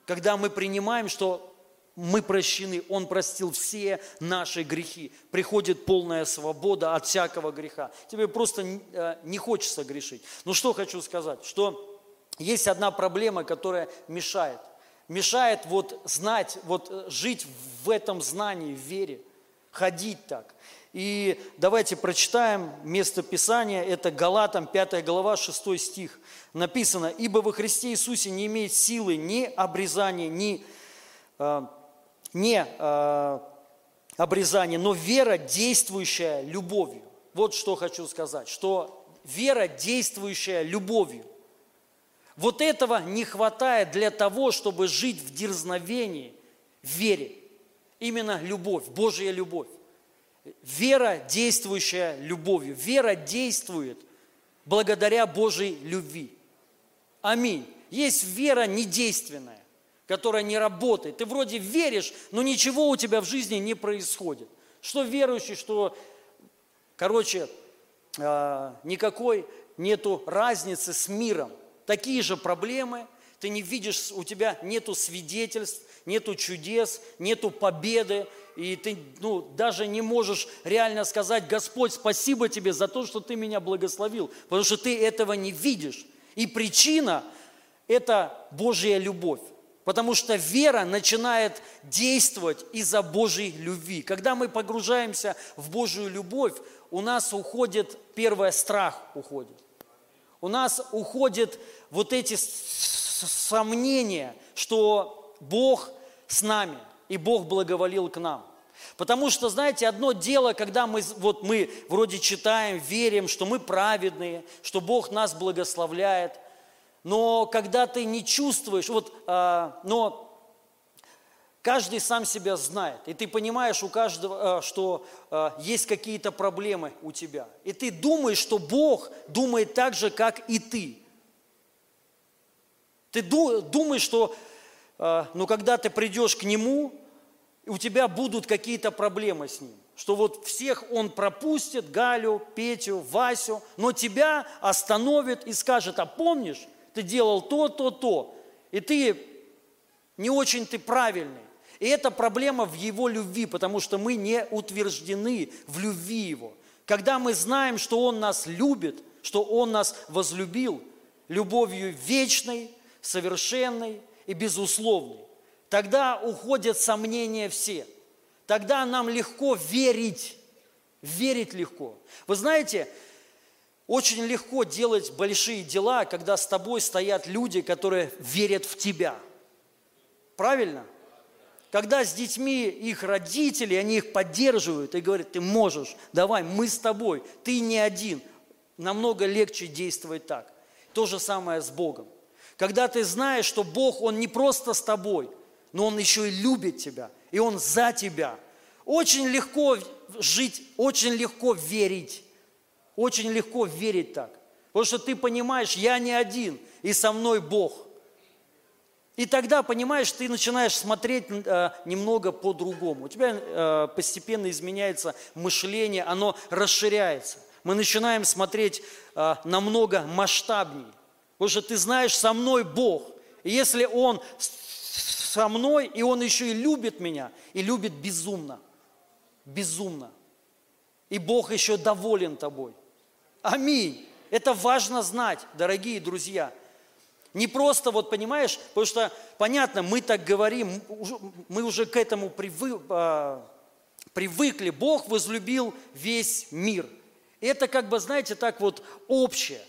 [0.05, 1.51] когда мы принимаем, что
[1.95, 5.11] мы прощены, Он простил все наши грехи.
[5.31, 7.91] Приходит полная свобода от всякого греха.
[8.09, 10.21] Тебе просто э, не хочется грешить.
[10.43, 12.01] Но что хочу сказать, что
[12.37, 14.59] есть одна проблема, которая мешает.
[15.07, 17.47] Мешает вот знать, вот э, жить
[17.83, 19.21] в этом знании, в вере,
[19.71, 20.53] ходить так.
[20.95, 26.17] И давайте прочитаем место Писания, это Галатам 5 глава 6 стих.
[26.53, 30.63] Написано, «Ибо во Христе Иисусе не имеет силы ни обрезания, ни
[31.37, 31.61] э,
[32.31, 33.39] не э,
[34.15, 37.01] обрезание, но вера, действующая любовью.
[37.33, 41.25] Вот что хочу сказать, что вера, действующая любовью.
[42.37, 46.33] Вот этого не хватает для того, чтобы жить в дерзновении,
[46.83, 47.35] в вере.
[47.99, 49.67] Именно любовь, Божья любовь.
[50.63, 52.75] Вера, действующая любовью.
[52.75, 53.99] Вера действует
[54.65, 56.31] благодаря Божьей любви.
[57.21, 57.65] Аминь.
[57.89, 59.65] Есть вера недейственная
[60.07, 61.17] которая не работает.
[61.17, 64.47] Ты вроде веришь, но ничего у тебя в жизни не происходит.
[64.81, 65.97] Что верующий, что,
[66.95, 67.49] короче,
[68.19, 69.45] а, никакой
[69.77, 71.51] нету разницы с миром.
[71.85, 73.07] Такие же проблемы,
[73.39, 79.87] ты не видишь, у тебя нету свидетельств, нету чудес, нету победы, и ты ну, даже
[79.87, 84.77] не можешь реально сказать, Господь, спасибо тебе за то, что ты меня благословил, потому что
[84.77, 86.05] ты этого не видишь.
[86.35, 87.23] И причина–
[87.87, 89.41] это Божья любовь.
[89.83, 94.01] Потому что вера начинает действовать из-за Божьей любви.
[94.01, 96.53] Когда мы погружаемся в Божью любовь,
[96.89, 99.55] у нас уходит, первое, страх уходит.
[100.41, 101.59] У нас уходят
[101.91, 105.91] вот эти сомнения, что Бог
[106.27, 106.77] с нами,
[107.09, 108.45] и Бог благоволил к нам.
[108.97, 114.43] Потому что, знаете, одно дело, когда мы, вот мы вроде читаем, верим, что мы праведные,
[114.61, 116.39] что Бог нас благословляет–
[117.05, 120.35] но когда ты не чувствуешь, вот, а, но
[121.61, 126.93] каждый сам себя знает, и ты понимаешь у каждого, а, что а, есть какие-то проблемы
[127.03, 130.97] у тебя, и ты думаешь, что Бог думает так же, как и ты.
[133.11, 134.35] Ты думаешь, что,
[134.97, 136.93] а, ну, когда ты придешь к Нему,
[137.65, 143.61] у тебя будут какие-то проблемы с Ним что вот всех он пропустит, Галю, Петю, Васю,
[143.77, 148.35] но тебя остановит и скажет, а помнишь, ты делал то, то, то,
[148.71, 149.17] и ты
[150.17, 151.41] не очень ты правильный.
[151.79, 156.53] И это проблема в его любви, потому что мы не утверждены в любви его.
[156.85, 160.81] Когда мы знаем, что он нас любит, что он нас возлюбил
[161.27, 165.19] любовью вечной, совершенной и безусловной,
[165.69, 167.85] тогда уходят сомнения все.
[168.47, 170.37] Тогда нам легко верить,
[171.01, 171.97] верить легко.
[172.27, 172.87] Вы знаете,
[173.87, 179.15] очень легко делать большие дела, когда с тобой стоят люди, которые верят в тебя.
[180.37, 180.85] Правильно?
[181.71, 186.79] Когда с детьми их родители, они их поддерживают и говорят, ты можешь, давай, мы с
[186.79, 188.21] тобой, ты не один.
[188.77, 190.51] Намного легче действовать так.
[190.93, 192.07] То же самое с Богом.
[192.57, 195.29] Когда ты знаешь, что Бог, Он не просто с тобой,
[195.73, 198.39] но Он еще и любит тебя, и Он за тебя.
[198.85, 199.77] Очень легко
[200.19, 202.25] жить, очень легко верить
[202.95, 204.31] очень легко верить так.
[204.67, 207.73] Потому что ты понимаешь, я не один, и со мной Бог.
[209.15, 213.05] И тогда, понимаешь, ты начинаешь смотреть э, немного по-другому.
[213.05, 217.37] У тебя э, постепенно изменяется мышление, оно расширяется.
[217.63, 218.81] Мы начинаем смотреть
[219.15, 220.91] э, намного масштабнее.
[221.37, 223.11] Потому что ты знаешь, со мной Бог.
[223.43, 228.59] И если Он со мной, и Он еще и любит меня, и любит безумно,
[229.45, 230.11] безумно.
[231.09, 232.73] И Бог еще доволен тобой–
[233.45, 234.03] Аминь.
[234.31, 236.51] Это важно знать, дорогие друзья.
[237.35, 240.81] Не просто, вот понимаешь, потому что, понятно, мы так говорим,
[241.47, 243.47] мы уже к этому привы, а,
[244.13, 244.71] привыкли.
[244.71, 246.87] Бог возлюбил весь мир.
[247.39, 249.61] Это как бы, знаете, так вот общее.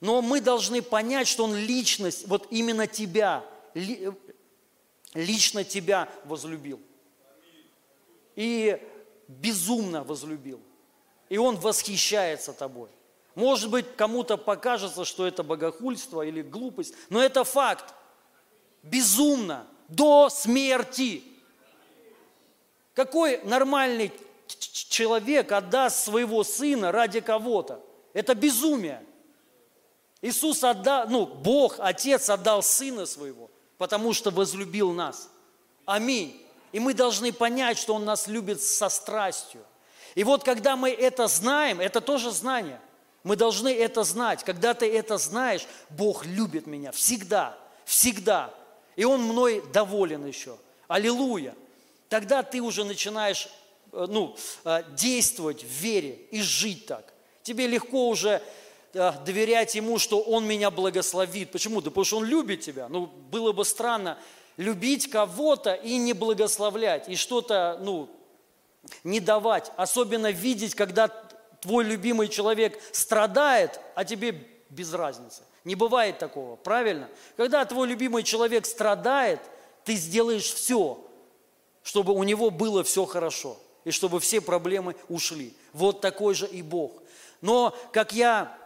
[0.00, 3.44] Но мы должны понять, что Он личность, вот именно тебя,
[5.14, 6.80] лично тебя возлюбил.
[8.34, 8.80] И
[9.28, 10.60] безумно возлюбил.
[11.28, 12.90] И Он восхищается тобой.
[13.34, 17.94] Может быть, кому-то покажется, что это богохульство или глупость, но это факт.
[18.82, 21.22] Безумно, до смерти.
[22.94, 24.12] Какой нормальный
[24.88, 27.84] человек отдаст своего сына ради кого-то?
[28.14, 29.04] Это безумие.
[30.22, 35.28] Иисус отдал, ну, Бог, Отец отдал Сына Своего, потому что возлюбил нас.
[35.84, 36.42] Аминь.
[36.72, 39.62] И мы должны понять, что Он нас любит со страстью.
[40.14, 42.80] И вот когда мы это знаем, это тоже знание.
[43.22, 44.44] Мы должны это знать.
[44.44, 48.52] Когда ты это знаешь, Бог любит меня всегда, всегда.
[48.94, 50.56] И Он мной доволен еще.
[50.88, 51.54] Аллилуйя.
[52.08, 53.48] Тогда ты уже начинаешь
[53.92, 57.12] э, ну, э, действовать в вере и жить так.
[57.42, 58.42] Тебе легко уже
[59.24, 61.52] доверять Ему, что Он меня благословит.
[61.52, 61.80] Почему?
[61.80, 62.88] Да потому что Он любит тебя.
[62.88, 64.18] Ну, было бы странно
[64.56, 68.08] любить кого-то и не благословлять, и что-то, ну,
[69.04, 69.70] не давать.
[69.76, 71.08] Особенно видеть, когда
[71.60, 75.42] твой любимый человек страдает, а тебе без разницы.
[75.64, 77.08] Не бывает такого, правильно?
[77.36, 79.40] Когда твой любимый человек страдает,
[79.84, 81.04] ты сделаешь все,
[81.82, 85.54] чтобы у него было все хорошо, и чтобы все проблемы ушли.
[85.72, 87.02] Вот такой же и Бог.
[87.40, 88.56] Но, как я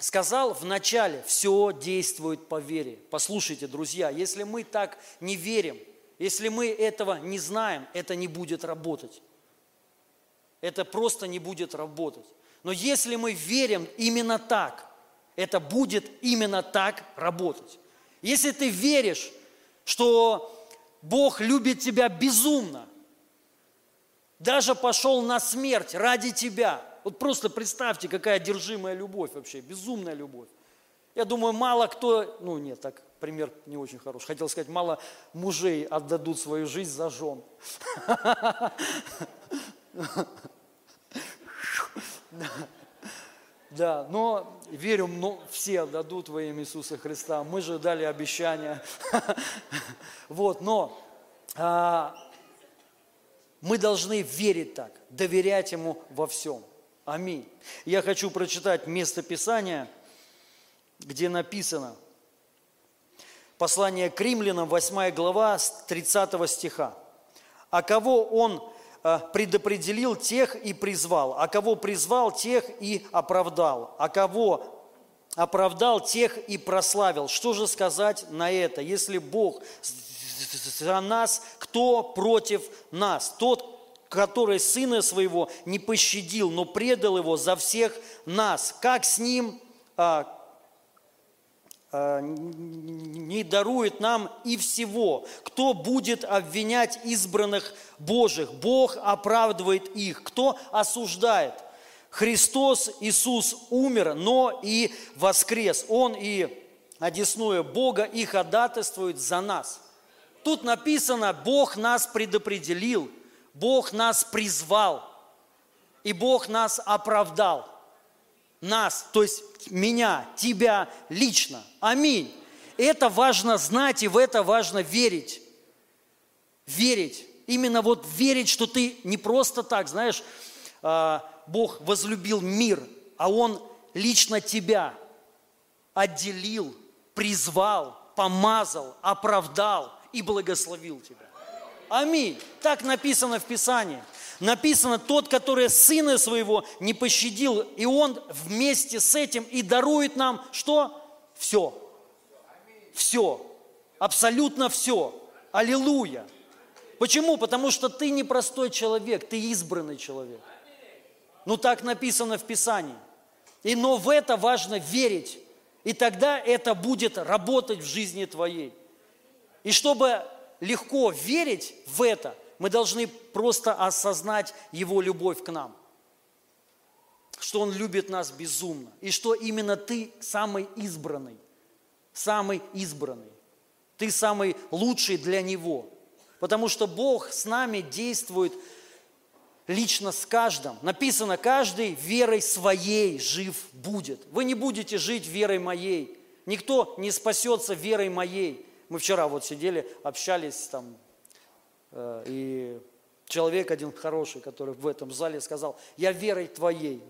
[0.00, 2.98] сказал в начале, все действует по вере.
[3.10, 5.78] Послушайте, друзья, если мы так не верим,
[6.18, 9.22] если мы этого не знаем, это не будет работать.
[10.60, 12.24] Это просто не будет работать.
[12.62, 14.86] Но если мы верим именно так,
[15.36, 17.78] это будет именно так работать.
[18.20, 19.30] Если ты веришь,
[19.84, 20.66] что
[21.02, 22.86] Бог любит тебя безумно,
[24.38, 26.82] даже пошел на смерть ради тебя.
[27.04, 30.48] Вот просто представьте, какая одержимая любовь вообще, безумная любовь.
[31.14, 34.26] Я думаю, мало кто, ну нет, так пример не очень хороший.
[34.26, 35.00] Хотел сказать, мало
[35.32, 37.42] мужей отдадут свою жизнь за жен.
[43.70, 47.44] Да, но верю, но все дадут во имя Иисуса Христа.
[47.44, 48.82] Мы же дали обещание.
[50.28, 51.00] Вот, но
[51.56, 52.16] а,
[53.60, 56.64] мы должны верить так, доверять Ему во всем.
[57.04, 57.48] Аминь.
[57.84, 59.88] Я хочу прочитать место Писания,
[61.00, 61.96] где написано,
[63.58, 66.94] послание к римлянам, 8 глава, 30 стиха.
[67.70, 68.62] «А кого Он
[69.02, 74.62] Э, предопределил, тех и призвал, а кого призвал, тех и оправдал, а кого
[75.36, 77.26] оправдал, тех и прославил.
[77.26, 78.82] Что же сказать на это?
[78.82, 79.62] Если Бог
[80.78, 83.34] за нас, кто против нас?
[83.38, 83.79] Тот,
[84.10, 87.96] который Сына Своего не пощадил, но предал Его за всех
[88.26, 88.76] нас.
[88.82, 89.58] Как с Ним,
[89.96, 90.40] а,
[91.92, 95.26] Э, не дарует нам и всего.
[95.42, 98.52] Кто будет обвинять избранных Божьих?
[98.52, 100.22] Бог оправдывает их.
[100.22, 101.54] Кто осуждает?
[102.10, 105.84] Христос Иисус умер, но и воскрес.
[105.88, 106.64] Он и
[107.00, 109.80] одесную Бога и ходатайствует за нас.
[110.44, 113.10] Тут написано, Бог нас предопределил,
[113.54, 115.04] Бог нас призвал,
[116.04, 117.68] и Бог нас оправдал.
[118.60, 121.64] Нас, то есть меня, тебя лично.
[121.80, 122.34] Аминь.
[122.76, 125.42] Это важно знать и в это важно верить.
[126.66, 127.26] Верить.
[127.46, 130.22] Именно вот верить, что ты не просто так, знаешь,
[130.82, 132.80] а, Бог возлюбил мир,
[133.16, 133.60] а Он
[133.92, 134.94] лично тебя
[135.94, 136.74] отделил,
[137.14, 141.29] призвал, помазал, оправдал и благословил тебя.
[141.90, 142.40] Аминь.
[142.62, 144.00] Так написано в Писании
[144.40, 150.44] написано, тот, который сына своего не пощадил, и он вместе с этим и дарует нам
[150.50, 150.96] что?
[151.34, 151.74] Все.
[152.94, 153.46] Все.
[153.98, 155.14] Абсолютно все.
[155.52, 156.26] Аллилуйя.
[156.98, 157.36] Почему?
[157.36, 160.40] Потому что ты не простой человек, ты избранный человек.
[161.46, 162.94] Ну так написано в Писании.
[163.62, 165.38] И но в это важно верить.
[165.84, 168.72] И тогда это будет работать в жизни твоей.
[169.64, 170.22] И чтобы
[170.60, 175.76] легко верить в это, мы должны просто осознать Его любовь к нам.
[177.38, 178.90] Что Он любит нас безумно.
[179.00, 181.38] И что именно ты самый избранный.
[182.12, 183.32] Самый избранный.
[183.96, 185.88] Ты самый лучший для Него.
[186.38, 188.52] Потому что Бог с нами действует
[189.66, 190.76] лично с каждым.
[190.82, 194.20] Написано, каждый верой своей жив будет.
[194.32, 196.18] Вы не будете жить верой моей.
[196.44, 198.66] Никто не спасется верой моей.
[198.90, 200.98] Мы вчера вот сидели, общались там
[201.92, 202.80] Э, и
[203.26, 207.02] человек один хороший, который в этом зале сказал, я верой твоей.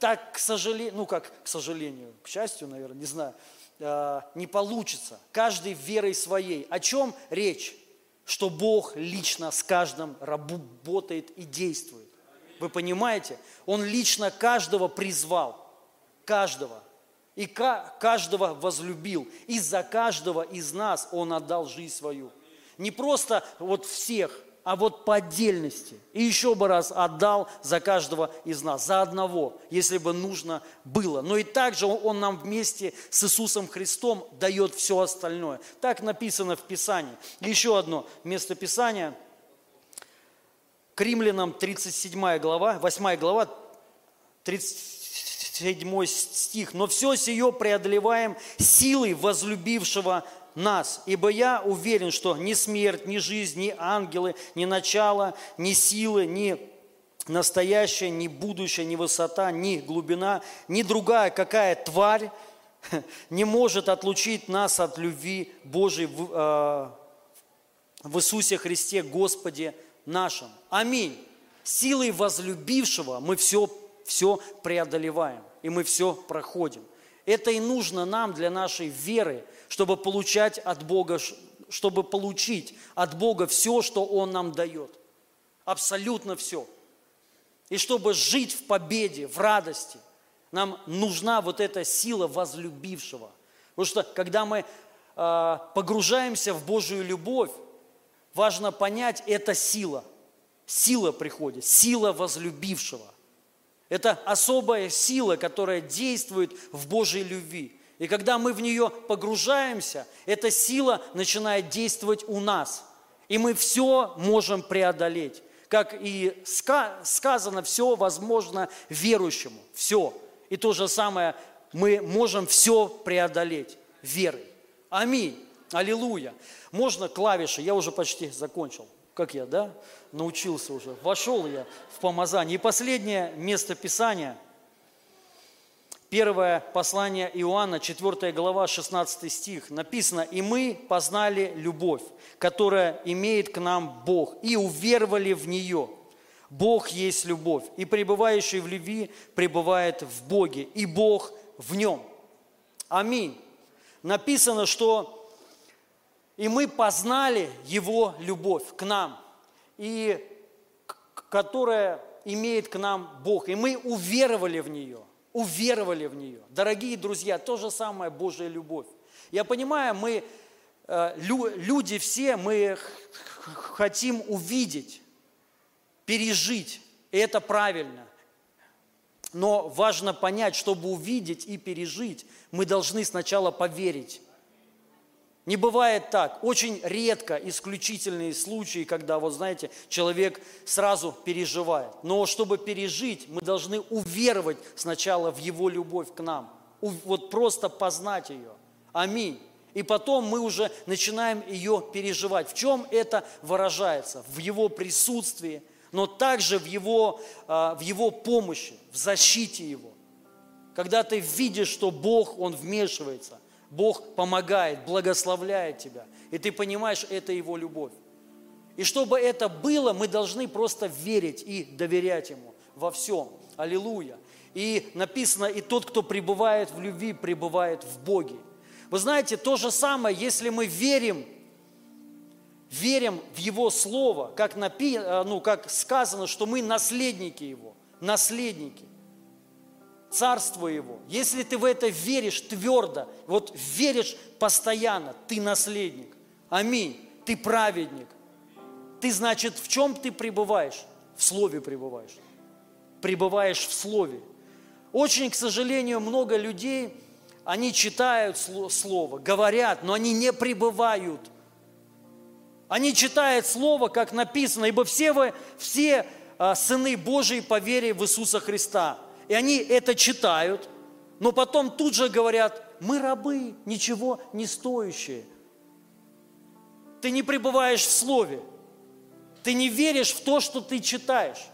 [0.00, 3.34] Так, к сожалению, ну как к сожалению, к счастью, наверное, не знаю,
[3.78, 5.20] э, не получится.
[5.32, 6.66] Каждый верой своей.
[6.70, 7.76] О чем речь?
[8.24, 12.08] Что Бог лично с каждым работает и действует.
[12.60, 13.38] Вы понимаете?
[13.64, 15.64] Он лично каждого призвал.
[16.26, 16.82] Каждого.
[17.38, 19.28] И каждого возлюбил.
[19.46, 22.32] И за каждого из нас Он отдал жизнь свою.
[22.78, 26.00] Не просто вот всех, а вот по отдельности.
[26.14, 31.22] И еще бы раз отдал за каждого из нас, за одного, если бы нужно было.
[31.22, 35.60] Но и также Он нам вместе с Иисусом Христом дает все остальное.
[35.80, 37.14] Так написано в Писании.
[37.38, 39.16] Еще одно место Писания.
[40.96, 43.48] к римлянам 37 глава, 8 глава,
[45.58, 46.74] 37 стих.
[46.74, 51.02] «Но все сие преодолеваем силой возлюбившего нас.
[51.06, 56.58] Ибо я уверен, что ни смерть, ни жизнь, ни ангелы, ни начало, ни силы, ни
[57.28, 62.30] настоящее, ни будущее, ни высота, ни глубина, ни другая какая тварь
[63.30, 66.88] не может отлучить нас от любви Божьей в, э,
[68.02, 69.74] в Иисусе Христе, Господе
[70.06, 70.48] нашим.
[70.70, 71.22] Аминь.
[71.62, 73.68] Силой возлюбившего мы все,
[74.06, 76.84] все преодолеваем, и мы все проходим.
[77.26, 81.18] Это и нужно нам для нашей веры, чтобы получать от Бога,
[81.68, 84.98] чтобы получить от Бога все, что Он нам дает.
[85.64, 86.66] Абсолютно все.
[87.68, 89.98] И чтобы жить в победе, в радости,
[90.52, 93.30] нам нужна вот эта сила возлюбившего.
[93.76, 94.64] Потому что когда мы
[95.16, 97.50] э, погружаемся в Божию любовь,
[98.32, 100.04] важно понять, это сила.
[100.64, 103.04] Сила приходит, сила возлюбившего.
[103.88, 107.78] Это особая сила, которая действует в Божьей любви.
[107.98, 112.84] И когда мы в нее погружаемся, эта сила начинает действовать у нас.
[113.28, 115.42] И мы все можем преодолеть.
[115.68, 119.60] Как и сказано, все возможно верующему.
[119.74, 120.14] Все.
[120.48, 121.34] И то же самое,
[121.72, 124.44] мы можем все преодолеть верой.
[124.88, 125.44] Аминь.
[125.72, 126.34] Аллилуйя.
[126.72, 128.86] Можно клавиши, я уже почти закончил.
[129.12, 129.74] Как я, да?
[130.12, 130.96] Научился уже.
[131.02, 132.56] Вошел я в помазание.
[132.56, 134.36] И последнее место Писания.
[136.10, 139.68] Первое послание Иоанна, 4 глава, 16 стих.
[139.68, 142.00] Написано, «И мы познали любовь,
[142.38, 145.90] которая имеет к нам Бог, и уверовали в нее».
[146.50, 152.02] Бог есть любовь, и пребывающий в любви пребывает в Боге, и Бог в нем.
[152.88, 153.38] Аминь.
[154.02, 155.30] Написано, что
[156.38, 159.20] и мы познали Его любовь к нам,
[159.78, 160.22] и
[161.30, 163.48] которая имеет к нам Бог.
[163.48, 165.00] И мы уверовали в нее,
[165.32, 166.42] уверовали в нее.
[166.50, 168.86] Дорогие друзья, то же самое Божья любовь.
[169.30, 170.24] Я понимаю, мы,
[170.86, 172.76] э, люди все, мы
[173.40, 175.00] хотим увидеть,
[176.04, 178.06] пережить, и это правильно.
[179.32, 184.22] Но важно понять, чтобы увидеть и пережить, мы должны сначала поверить.
[185.48, 186.44] Не бывает так.
[186.44, 191.90] Очень редко исключительные случаи, когда, вот знаете, человек сразу переживает.
[192.02, 196.52] Но чтобы пережить, мы должны уверовать сначала в Его любовь к нам.
[196.82, 198.50] Вот просто познать ее.
[198.92, 199.40] Аминь.
[199.72, 202.50] И потом мы уже начинаем ее переживать.
[202.50, 204.26] В чем это выражается?
[204.28, 209.92] В Его присутствии, но также в Его, а, в его помощи, в защите Его.
[210.76, 213.37] Когда ты видишь, что Бог, Он вмешивается–
[213.70, 216.06] Бог помогает, благословляет тебя.
[216.30, 217.92] И ты понимаешь, это Его любовь.
[218.76, 223.28] И чтобы это было, мы должны просто верить и доверять Ему во всем.
[223.56, 224.16] Аллилуйя.
[224.54, 228.36] И написано, и тот, кто пребывает в любви, пребывает в Боге.
[228.90, 231.26] Вы знаете, то же самое, если мы верим,
[232.70, 238.84] верим в Его Слово, как, напи, ну, как сказано, что мы наследники Его, наследники.
[240.10, 240.98] Царство Его.
[241.08, 246.16] Если ты в это веришь твердо, вот веришь постоянно, ты наследник.
[246.48, 247.08] Аминь.
[247.26, 248.08] Ты праведник.
[249.00, 250.86] Ты, значит, в чем ты пребываешь?
[251.16, 252.16] В Слове пребываешь.
[253.02, 254.20] Пребываешь в Слове.
[254.92, 256.94] Очень, к сожалению, много людей,
[257.44, 261.20] они читают Слово, говорят, но они не пребывают.
[262.68, 266.06] Они читают Слово, как написано, ибо все вы, все
[266.38, 268.98] а, сыны Божии по вере в Иисуса Христа–
[269.28, 270.68] и они это читают,
[271.20, 275.24] но потом тут же говорят, мы рабы, ничего не стоящие.
[277.00, 278.40] Ты не пребываешь в Слове.
[279.42, 281.46] Ты не веришь в то, что ты читаешь.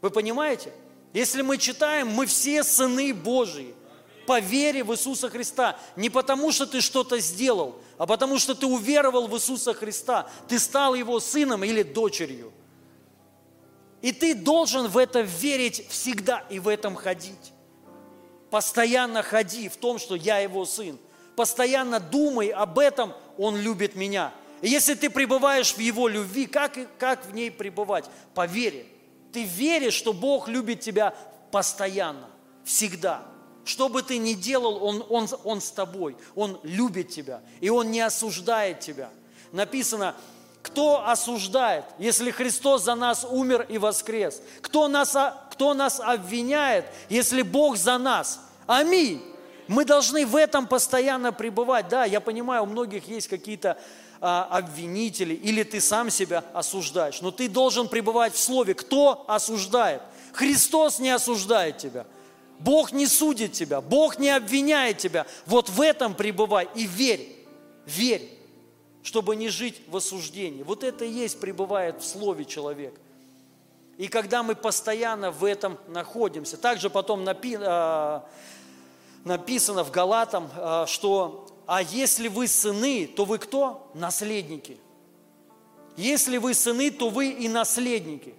[0.00, 0.72] Вы понимаете?
[1.12, 3.74] Если мы читаем, мы все сыны Божьи
[4.26, 5.78] по вере в Иисуса Христа.
[5.96, 10.28] Не потому, что ты что-то сделал, а потому, что ты уверовал в Иисуса Христа.
[10.48, 12.52] Ты стал Его сыном или дочерью.
[14.06, 17.52] И ты должен в это верить всегда и в этом ходить.
[18.50, 20.96] Постоянно ходи в том, что я его сын.
[21.34, 24.32] Постоянно думай об этом, он любит меня.
[24.62, 28.04] И если ты пребываешь в его любви, как, как в ней пребывать?
[28.32, 28.86] По вере.
[29.32, 31.12] Ты веришь, что Бог любит тебя
[31.50, 32.30] постоянно,
[32.64, 33.24] всегда.
[33.64, 37.90] Что бы ты ни делал, он, он, он с тобой, Он любит тебя, и Он
[37.90, 39.10] не осуждает тебя.
[39.50, 40.14] Написано,
[40.66, 44.42] кто осуждает, если Христос за нас умер и воскрес?
[44.62, 45.16] Кто нас,
[45.52, 48.40] кто нас обвиняет, если Бог за нас?
[48.66, 49.22] Аминь.
[49.68, 51.88] Мы должны в этом постоянно пребывать.
[51.88, 53.78] Да, я понимаю, у многих есть какие-то
[54.20, 58.74] а, обвинители, или ты сам себя осуждаешь, но ты должен пребывать в Слове.
[58.74, 60.02] Кто осуждает?
[60.32, 62.06] Христос не осуждает тебя.
[62.58, 65.26] Бог не судит тебя, Бог не обвиняет тебя.
[65.46, 67.46] Вот в этом пребывай и верь,
[67.86, 68.35] верь,
[69.06, 70.64] чтобы не жить в осуждении.
[70.64, 72.92] Вот это и есть пребывает в Слове человек.
[73.98, 78.20] И когда мы постоянно в этом находимся, также потом напи, э,
[79.24, 83.88] написано в Галатам, э, что «А если вы сыны, то вы кто?
[83.94, 84.76] Наследники».
[85.96, 88.34] Если вы сыны, то вы и наследники.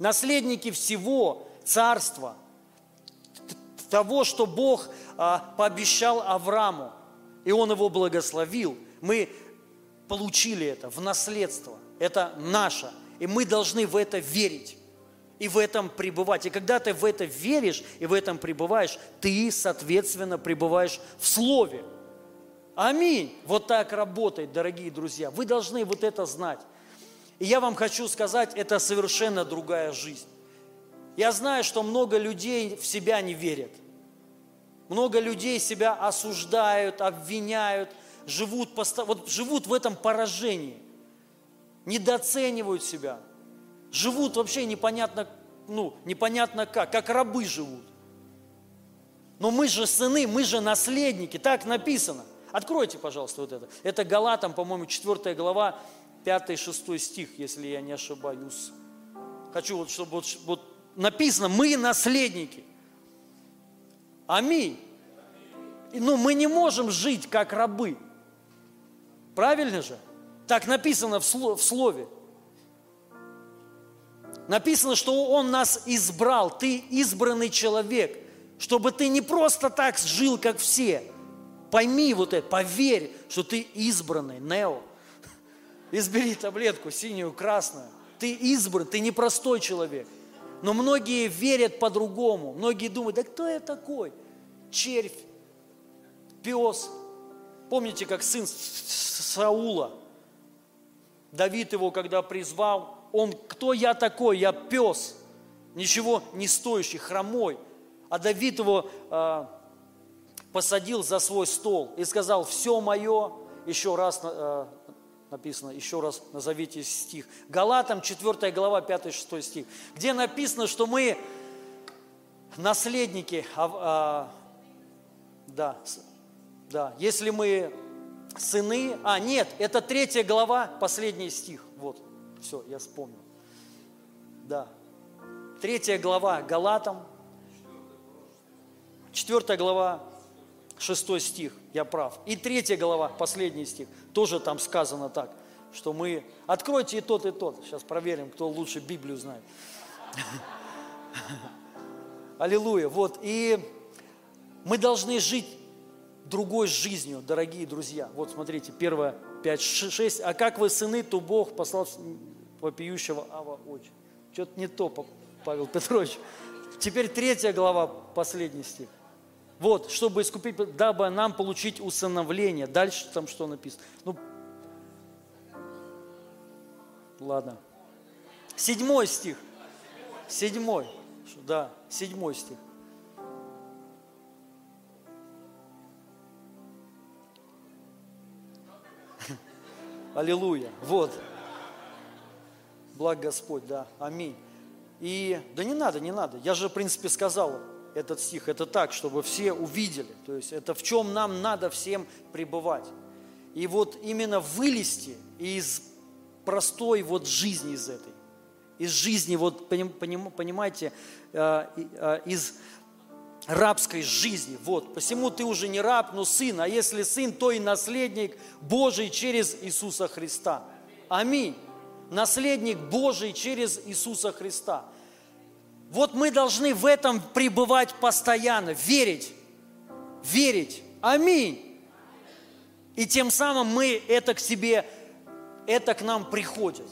[0.00, 2.34] Наследники всего царства,
[3.88, 6.90] того, что Бог а, пообещал Аврааму,
[7.44, 8.76] и он его благословил.
[9.00, 9.28] Мы
[10.08, 11.78] получили это в наследство.
[11.98, 12.90] Это наше.
[13.18, 14.76] И мы должны в это верить
[15.38, 16.46] и в этом пребывать.
[16.46, 21.84] И когда ты в это веришь и в этом пребываешь, ты, соответственно, пребываешь в Слове.
[22.74, 23.34] Аминь.
[23.46, 25.30] Вот так работает, дорогие друзья.
[25.30, 26.60] Вы должны вот это знать.
[27.38, 30.26] И я вам хочу сказать, это совершенно другая жизнь.
[31.16, 33.70] Я знаю, что много людей в себя не верят.
[34.88, 37.90] Много людей себя осуждают, обвиняют,
[38.26, 38.70] живут,
[39.06, 40.76] вот живут в этом поражении,
[41.84, 43.20] недооценивают себя,
[43.90, 45.28] живут вообще непонятно,
[45.68, 47.84] ну, непонятно как, как рабы живут.
[49.38, 52.24] Но мы же сыны, мы же наследники, так написано.
[52.52, 53.68] Откройте, пожалуйста, вот это.
[53.82, 55.78] Это Галатам, по-моему, 4 глава,
[56.24, 58.72] 5-6 стих, если я не ошибаюсь.
[59.52, 60.60] Хочу вот, чтобы вот, вот
[60.96, 62.64] написано, мы наследники.
[64.26, 64.80] Аминь.
[65.92, 67.96] Ну, мы не можем жить как рабы.
[69.36, 69.98] Правильно же?
[70.48, 71.24] Так написано в
[71.60, 72.08] слове.
[74.48, 76.56] Написано, что Он нас избрал.
[76.56, 78.18] Ты избранный человек,
[78.58, 81.02] чтобы ты не просто так жил, как все.
[81.70, 84.80] Пойми вот это, поверь, что ты избранный, Нео.
[85.92, 87.88] Избери таблетку синюю, красную.
[88.18, 90.08] Ты избран, ты непростой человек.
[90.62, 92.54] Но многие верят по-другому.
[92.54, 94.12] Многие думают, да кто я такой?
[94.70, 95.12] Червь,
[96.42, 96.88] пес.
[97.68, 99.92] Помните, как сын Саула,
[101.32, 104.38] Давид его, когда призвал, он, кто я такой?
[104.38, 105.16] Я пес,
[105.74, 107.58] ничего не стоящий, хромой.
[108.08, 109.46] А Давид его э,
[110.52, 113.32] посадил за свой стол и сказал, все мое,
[113.66, 114.66] еще раз э,
[115.30, 117.26] написано, еще раз назовите стих.
[117.48, 121.18] Галатам 4 глава 5-6 стих, где написано, что мы
[122.56, 124.32] наследники, а, а,
[125.48, 125.76] да,
[126.70, 127.72] да, если мы
[128.36, 131.98] сыны, а нет, это третья глава, последний стих, вот,
[132.40, 133.18] все, я вспомнил,
[134.44, 134.68] да,
[135.60, 137.02] третья глава Галатам,
[139.12, 140.04] четвертая глава,
[140.78, 142.18] шестой стих, я прав.
[142.26, 145.32] И третья глава, последний стих, тоже там сказано так,
[145.72, 146.24] что мы...
[146.46, 147.64] Откройте и тот, и тот.
[147.64, 149.42] Сейчас проверим, кто лучше Библию знает.
[152.38, 152.88] Аллилуйя.
[152.88, 153.58] Вот, и
[154.64, 155.46] мы должны жить
[156.28, 158.08] другой жизнью, дорогие друзья.
[158.14, 160.20] Вот смотрите, первое, 5, 6.
[160.20, 161.88] А как вы сыны, то Бог послал
[162.60, 163.90] вопиющего Ава очи.
[164.32, 164.92] Что-то не то,
[165.44, 166.18] Павел Петрович.
[166.78, 168.88] Теперь третья глава, последний стих.
[169.58, 172.66] Вот, чтобы искупить, дабы нам получить усыновление.
[172.66, 173.82] Дальше там что написано?
[174.04, 174.16] Ну,
[177.20, 177.56] ладно.
[178.54, 179.38] Седьмой стих.
[180.28, 180.86] Седьмой.
[181.46, 182.56] Да, седьмой стих.
[190.16, 190.70] Аллилуйя.
[190.80, 191.12] Вот.
[192.94, 193.86] Благ Господь, да.
[193.98, 194.34] Аминь.
[194.98, 196.38] И да не надо, не надо.
[196.38, 197.60] Я же, в принципе, сказал,
[197.94, 198.48] этот стих.
[198.48, 200.14] Это так, чтобы все увидели.
[200.24, 202.86] То есть это в чем нам надо всем пребывать.
[203.54, 205.82] И вот именно вылезти из
[206.46, 208.14] простой вот жизни из этой,
[208.78, 210.94] из жизни, вот понимаете,
[211.34, 212.54] э, э, из
[213.46, 214.58] рабской жизни.
[214.64, 219.10] Вот, посему ты уже не раб, но сын, а если сын, то и наследник Божий
[219.10, 220.64] через Иисуса Христа.
[221.08, 221.56] Аминь.
[222.10, 224.84] Наследник Божий через Иисуса Христа.
[225.90, 229.32] Вот мы должны в этом пребывать постоянно, верить,
[230.24, 230.82] верить.
[231.00, 231.80] Аминь.
[232.96, 234.84] И тем самым мы это к себе,
[235.66, 236.86] это к нам приходит.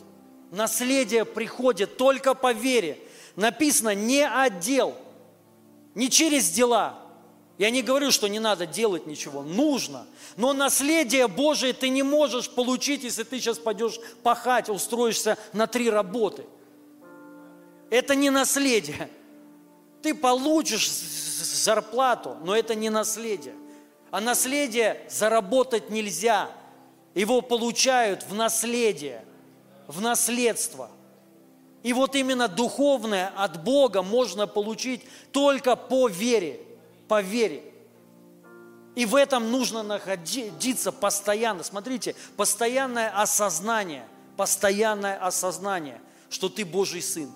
[0.50, 2.98] Наследие приходит только по вере.
[3.34, 4.94] Написано, не отдел,
[5.94, 6.98] не через дела.
[7.58, 10.06] Я не говорю, что не надо делать ничего, нужно.
[10.36, 15.88] Но наследие Божие ты не можешь получить, если ты сейчас пойдешь пахать, устроишься на три
[15.88, 16.44] работы–
[17.94, 19.08] это не наследие.
[20.02, 23.54] Ты получишь зарплату, но это не наследие.
[24.10, 26.50] А наследие заработать нельзя.
[27.14, 29.24] Его получают в наследие,
[29.86, 30.90] в наследство.
[31.84, 36.58] И вот именно духовное от Бога можно получить только по вере,
[37.08, 37.62] по вере.
[38.94, 41.62] И в этом нужно находиться постоянно.
[41.62, 44.08] Смотрите, постоянное осознание,
[44.38, 47.30] постоянное осознание, что ты Божий Сын.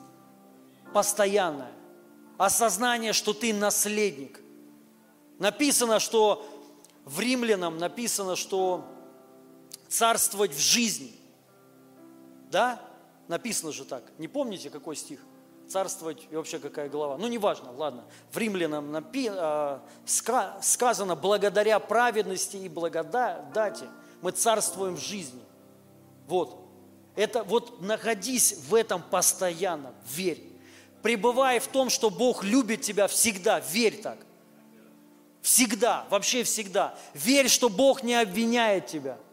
[0.94, 1.72] Постоянное.
[2.38, 4.40] Осознание, что ты наследник.
[5.38, 6.49] Написано, что
[7.05, 8.86] в Римлянам написано, что
[9.88, 11.12] царствовать в жизни.
[12.51, 12.88] Да?
[13.28, 14.02] Написано же так.
[14.16, 15.20] Не помните, какой стих?
[15.68, 17.18] Царствовать и вообще какая глава?
[17.18, 18.04] Ну, неважно, ладно.
[18.32, 23.84] В Римлянам напи, э, ска, сказано, благодаря праведности и благодати
[24.22, 25.42] мы царствуем в жизни.
[26.26, 26.58] Вот.
[27.16, 30.42] Это вот находись в этом постоянно, верь.
[31.02, 34.18] Пребывай в том, что Бог любит тебя всегда, верь так.
[35.42, 36.98] Всегда, вообще всегда.
[37.12, 39.18] Верь, что Бог не обвиняет тебя–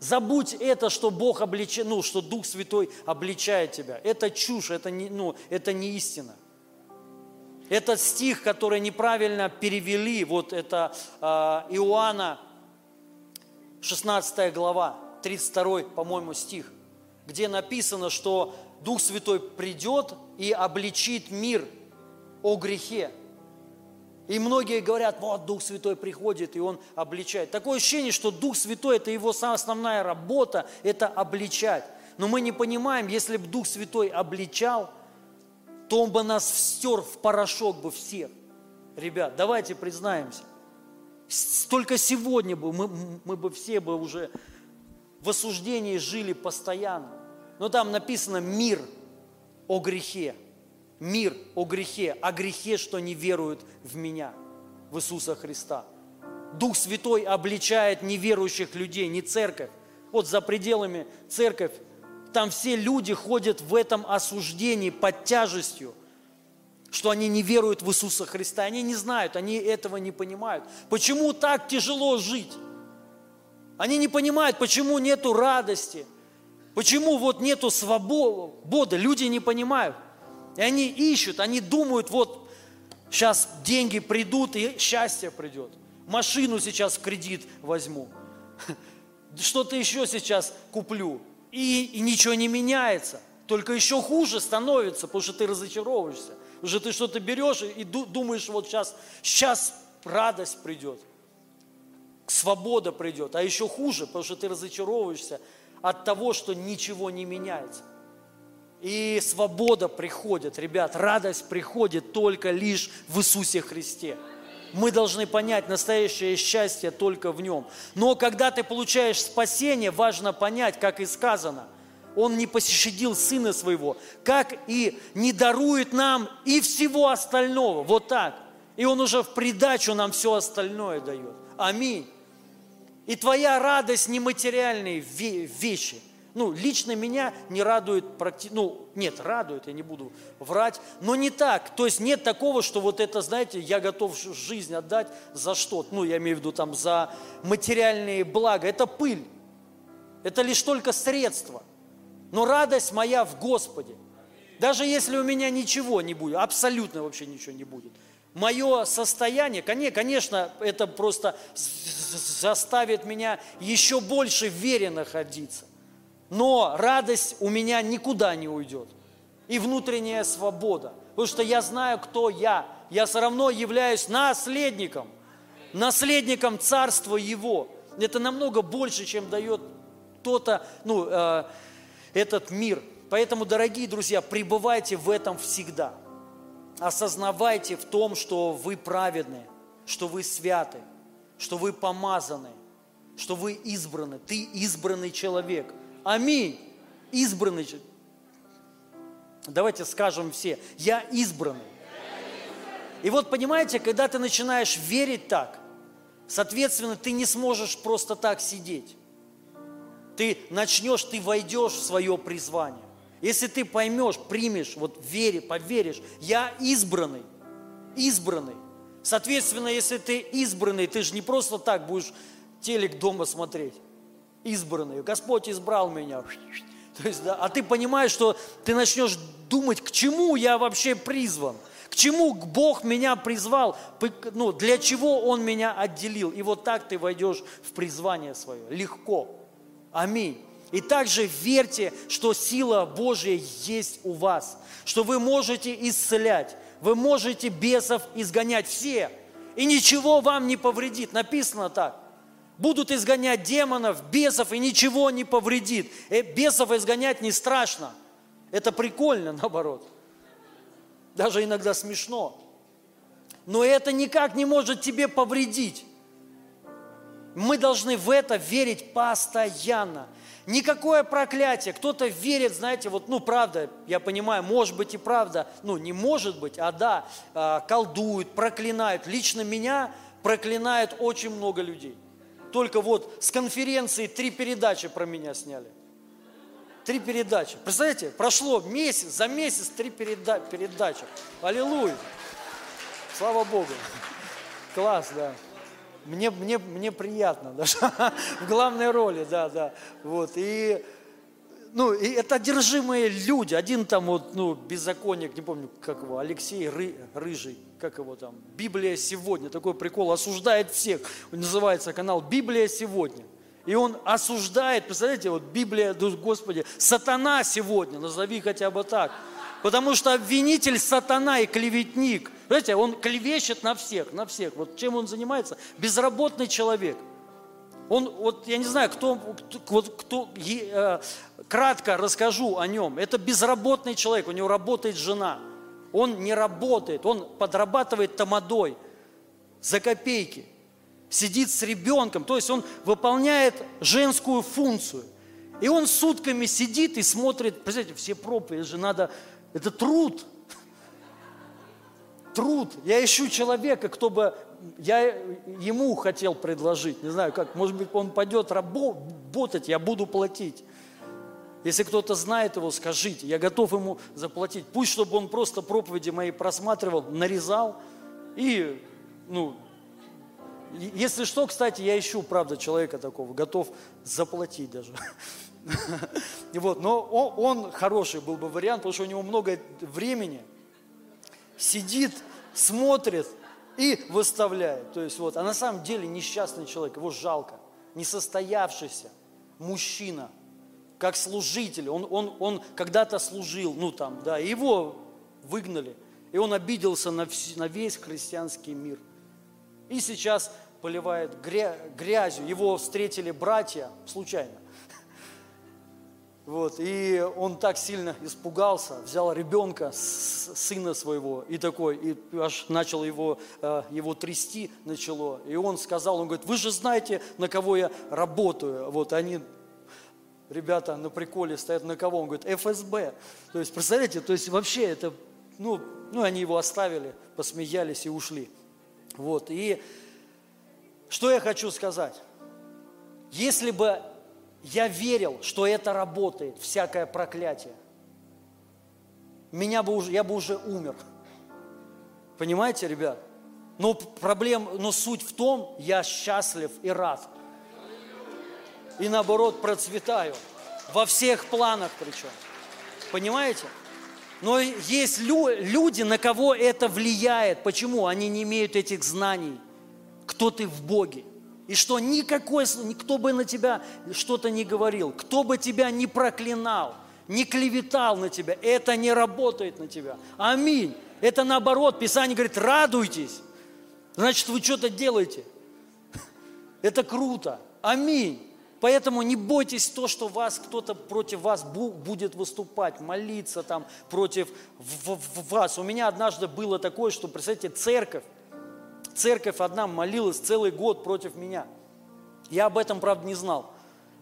[0.00, 4.00] Забудь это, что Бог обличает, ну, что Дух Святой обличает тебя.
[4.04, 6.36] Это чушь, это не, ну, это не истина.
[7.68, 11.26] Этот стих, который неправильно перевели, вот это э,
[11.74, 12.40] Иоанна,
[13.80, 16.72] 16 глава, 32, по-моему, стих,
[17.26, 21.66] где написано, что Дух Святой придет и обличит мир
[22.42, 23.10] о грехе.
[24.28, 27.50] И многие говорят, вот Дух Святой приходит, и Он обличает.
[27.50, 31.84] Такое ощущение, что Дух Святой– это Его основная работа, это обличать.
[32.18, 34.90] Но мы не понимаем, если бы Дух Святой обличал,
[35.88, 38.30] то Он бы нас стер в порошок бы всех.
[38.96, 40.42] Ребят, давайте признаемся.
[41.70, 44.30] Только сегодня бы мы, мы бы все бы уже
[45.20, 47.10] в осуждении жили постоянно.
[47.58, 48.80] Но там написано «мир
[49.68, 50.34] о грехе»
[51.00, 54.32] мир о грехе, о грехе, что не веруют в меня,
[54.90, 55.84] в Иисуса Христа.
[56.54, 59.70] Дух Святой обличает неверующих людей, не церковь.
[60.12, 61.72] Вот за пределами церковь,
[62.32, 65.94] там все люди ходят в этом осуждении под тяжестью,
[66.90, 68.64] что они не веруют в Иисуса Христа.
[68.64, 70.64] Они не знают, они этого не понимают.
[70.88, 72.52] Почему так тяжело жить?
[73.76, 76.06] Они не понимают, почему нету радости,
[76.74, 78.96] почему вот нету свободы.
[78.96, 79.94] Люди не понимают.
[80.58, 82.50] И они ищут, они думают, вот
[83.12, 85.70] сейчас деньги придут и счастье придет.
[86.08, 88.08] Машину сейчас в кредит возьму.
[89.36, 91.20] Что-то еще сейчас куплю.
[91.52, 93.20] И, и ничего не меняется.
[93.46, 96.32] Только еще хуже становится, потому что ты разочаровываешься.
[96.60, 100.98] Уже ты что-то берешь и думаешь, вот сейчас, сейчас радость придет,
[102.26, 103.36] свобода придет.
[103.36, 105.40] А еще хуже, потому что ты разочаровываешься
[105.82, 107.84] от того, что ничего не меняется.
[108.80, 114.16] И свобода приходит, ребят, радость приходит только лишь в Иисусе Христе.
[114.72, 117.66] Мы должны понять настоящее счастье только в Нем.
[117.94, 121.66] Но когда ты получаешь спасение, важно понять, как и сказано,
[122.14, 127.82] Он не пощадил Сына Своего, как и не дарует нам и всего остального.
[127.82, 128.36] Вот так.
[128.76, 131.32] И Он уже в придачу нам все остальное дает.
[131.56, 132.08] Аминь.
[133.06, 136.00] И твоя радость не материальные вещи–
[136.38, 138.04] ну, лично меня не радует,
[138.52, 141.74] ну, нет, радует, я не буду врать, но не так.
[141.74, 146.04] То есть нет такого, что вот это, знаете, я готов жизнь отдать за что-то, ну,
[146.04, 147.12] я имею в виду там за
[147.42, 148.68] материальные блага.
[148.68, 149.24] Это пыль,
[150.22, 151.64] это лишь только средство.
[152.30, 153.96] Но радость моя в Господе.
[154.60, 157.92] Даже если у меня ничего не будет, абсолютно вообще ничего не будет.
[158.34, 165.67] Мое состояние, конечно, это просто заставит меня еще больше в вере находиться
[166.30, 168.88] но радость у меня никуда не уйдет.
[169.46, 170.92] И внутренняя свобода.
[171.10, 172.66] Потому что я знаю, кто я.
[172.90, 175.08] Я все равно являюсь наследником.
[175.72, 177.68] Наследником Царства Его.
[177.98, 179.60] Это намного больше, чем дает
[180.20, 181.44] кто-то, ну, э,
[182.12, 182.82] этот мир.
[183.08, 185.94] Поэтому, дорогие друзья, пребывайте в этом всегда.
[186.78, 189.46] Осознавайте в том, что вы праведны,
[189.86, 190.78] что вы святы,
[191.38, 192.50] что вы помазаны,
[193.16, 194.18] что вы избраны.
[194.18, 195.72] Ты избранный человек–
[196.08, 196.58] Аминь.
[197.12, 197.68] Избранный.
[199.46, 201.60] Давайте скажем все, я избранный.
[203.02, 205.58] И вот понимаете, когда ты начинаешь верить так,
[206.26, 208.96] соответственно, ты не сможешь просто так сидеть.
[210.16, 212.86] Ты начнешь, ты войдешь в свое призвание.
[213.20, 217.22] Если ты поймешь, примешь, вот вере, поверишь, я избранный,
[217.96, 218.56] избранный.
[219.02, 222.14] Соответственно, если ты избранный, ты же не просто так будешь
[222.62, 223.74] телек дома смотреть
[224.50, 225.02] избранный.
[225.02, 226.22] Господь избрал меня.
[226.96, 229.18] То есть, да, а ты понимаешь, что ты начнешь
[229.48, 231.56] думать, к чему я вообще призван,
[231.90, 233.76] К чему Бог меня призвал?
[234.34, 236.30] Ну, для чего Он меня отделил?
[236.30, 238.62] И вот так ты войдешь в призвание свое.
[238.68, 239.28] Легко.
[239.92, 240.44] Аминь.
[240.70, 247.48] И также верьте, что сила Божья есть у вас, что вы можете исцелять, вы можете
[247.48, 249.10] бесов изгонять все,
[249.56, 251.14] и ничего вам не повредит.
[251.14, 251.98] Написано так.
[252.58, 255.92] Будут изгонять демонов, бесов, и ничего не повредит.
[256.10, 257.92] Э, бесов изгонять не страшно.
[258.50, 259.88] Это прикольно, наоборот.
[261.14, 262.36] Даже иногда смешно.
[263.46, 265.84] Но это никак не может тебе повредить.
[267.34, 270.08] Мы должны в это верить постоянно.
[270.46, 271.74] Никакое проклятие.
[271.74, 276.40] Кто-то верит, знаете, вот, ну, правда, я понимаю, может быть и правда, ну, не может
[276.40, 277.04] быть, а да,
[277.34, 279.06] а, колдуют, проклинают.
[279.06, 279.92] Лично меня
[280.22, 281.96] проклинает очень много людей.
[282.52, 285.66] Только вот с конференции три передачи про меня сняли.
[286.84, 287.56] Три передачи.
[287.64, 291.04] Представляете, прошло месяц, за месяц три переда- передачи.
[291.42, 291.94] Аллилуйя.
[293.14, 293.66] Слава Богу.
[294.74, 295.34] Класс, да.
[296.06, 297.76] Мне, мне, мне приятно даже
[298.40, 299.74] в главной роли, да, да.
[300.02, 300.82] Вот, и,
[301.74, 303.54] ну, и это одержимые люди.
[303.54, 308.34] Один там вот, ну, беззаконник, не помню, как его, Алексей Ры, Рыжий, как его там,
[308.56, 311.00] Библия сегодня, такой прикол, осуждает всех.
[311.30, 313.24] Называется канал Библия сегодня.
[313.66, 319.12] И он осуждает, представляете, вот Библия, Господи, сатана сегодня, назови хотя бы так.
[319.62, 322.30] Потому что обвинитель сатана и клеветник.
[322.48, 324.54] Знаете, он клевещет на всех, на всех.
[324.56, 325.58] Вот чем он занимается?
[325.78, 326.96] Безработный человек.
[327.88, 331.00] Он, вот я не знаю, кто, кто, кто э,
[331.48, 332.98] кратко расскажу о нем.
[332.98, 335.40] Это безработный человек, у него работает жена.
[335.92, 338.76] Он не работает, он подрабатывает тамадой
[339.60, 340.46] за копейки.
[341.10, 345.04] Сидит с ребенком, то есть он выполняет женскую функцию.
[345.60, 349.10] И он сутками сидит и смотрит, представляете, все проповеди же надо
[349.52, 350.24] это труд.
[352.34, 352.72] Труд.
[352.84, 354.34] Я ищу человека, кто бы
[354.78, 355.00] я
[355.60, 357.02] ему хотел предложить.
[357.02, 360.62] Не знаю, как, может быть, он пойдет работать, я буду платить.
[361.64, 364.64] Если кто-то знает его, скажите, я готов ему заплатить.
[364.66, 367.76] Пусть, чтобы он просто проповеди мои просматривал, нарезал.
[368.36, 368.82] И,
[369.28, 369.56] ну,
[370.72, 373.68] если что, кстати, я ищу, правда, человека такого, готов
[374.04, 374.92] заплатить даже.
[376.54, 380.40] Вот, но он, хороший был бы вариант, потому что у него много времени.
[381.58, 382.12] Сидит,
[382.54, 383.26] смотрит
[383.76, 384.92] и выставляет.
[384.92, 387.56] То есть вот, а на самом деле несчастный человек, его жалко.
[387.94, 389.10] Несостоявшийся
[389.58, 390.30] мужчина,
[390.98, 391.88] как служитель.
[391.88, 394.96] Он, он, он когда-то служил, ну там, да, его
[395.44, 395.96] выгнали.
[396.32, 397.26] И он обиделся на,
[397.56, 398.98] на весь христианский мир.
[399.88, 402.46] И сейчас поливает грязью.
[402.46, 404.52] Его встретили братья случайно.
[406.46, 413.04] Вот, и он так сильно испугался, взял ребенка, сына своего, и такой, и аж начал
[413.04, 415.42] его, э, его трясти начало.
[415.46, 418.90] И он сказал, он говорит, вы же знаете, на кого я работаю.
[418.90, 419.40] Вот они,
[420.50, 422.20] ребята на приколе стоят, на кого?
[422.20, 423.12] Он говорит, ФСБ.
[423.52, 425.12] То есть, представляете, то есть вообще это,
[425.58, 425.80] ну,
[426.12, 428.50] ну они его оставили, посмеялись и ушли.
[429.16, 429.82] Вот, и
[431.08, 432.20] что я хочу сказать?
[433.30, 434.00] Если бы
[434.62, 437.74] я верил, что это работает, всякое проклятие,
[439.50, 440.94] меня бы уже, я бы уже умер.
[442.36, 443.18] Понимаете, ребят?
[443.78, 447.26] Но проблем, но суть в том, я счастлив и рад.
[448.98, 450.34] И наоборот процветаю.
[450.92, 452.30] Во всех планах причем.
[453.12, 453.64] Понимаете?
[454.40, 457.62] Но есть люди, на кого это влияет.
[457.62, 458.06] Почему?
[458.06, 459.58] Они не имеют этих знаний.
[460.26, 461.24] Кто ты в Боге.
[461.66, 463.82] И что никакой, никто бы на тебя
[464.12, 466.94] что-то не говорил, кто бы тебя не проклинал,
[467.28, 470.16] не клеветал на тебя, это не работает на тебя.
[470.38, 470.96] Аминь.
[471.20, 473.42] Это наоборот, Писание говорит, радуйтесь.
[474.14, 475.44] Значит, вы что-то делаете.
[476.82, 477.60] Это круто.
[477.82, 478.47] Аминь.
[478.80, 484.48] Поэтому не бойтесь то, что вас кто-то против вас будет выступать, молиться там против
[484.78, 485.78] вас.
[485.78, 488.22] У меня однажды было такое, что, представьте, церковь,
[489.14, 491.66] церковь одна молилась целый год против меня.
[492.50, 493.72] Я об этом, правда, не знал.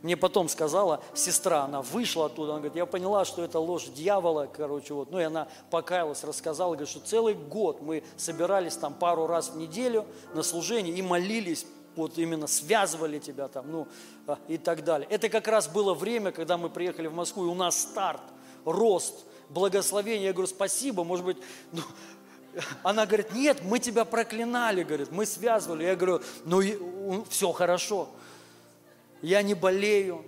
[0.03, 4.49] Мне потом сказала сестра, она вышла оттуда, она говорит, я поняла, что это ложь дьявола,
[4.51, 5.11] короче, вот.
[5.11, 9.57] Ну и она покаялась, рассказала, говорит, что целый год мы собирались там пару раз в
[9.57, 13.88] неделю на служение и молились, вот именно связывали тебя там, ну
[14.26, 15.09] а, и так далее.
[15.11, 18.22] Это как раз было время, когда мы приехали в Москву, и у нас старт,
[18.64, 20.26] рост, благословение.
[20.26, 21.38] Я говорю, спасибо, может быть,
[21.72, 21.82] ну,
[22.82, 25.84] она говорит, нет, мы тебя проклинали, говорит, мы связывали.
[25.84, 28.09] Я говорю, ну все хорошо,
[29.22, 30.24] я не болею,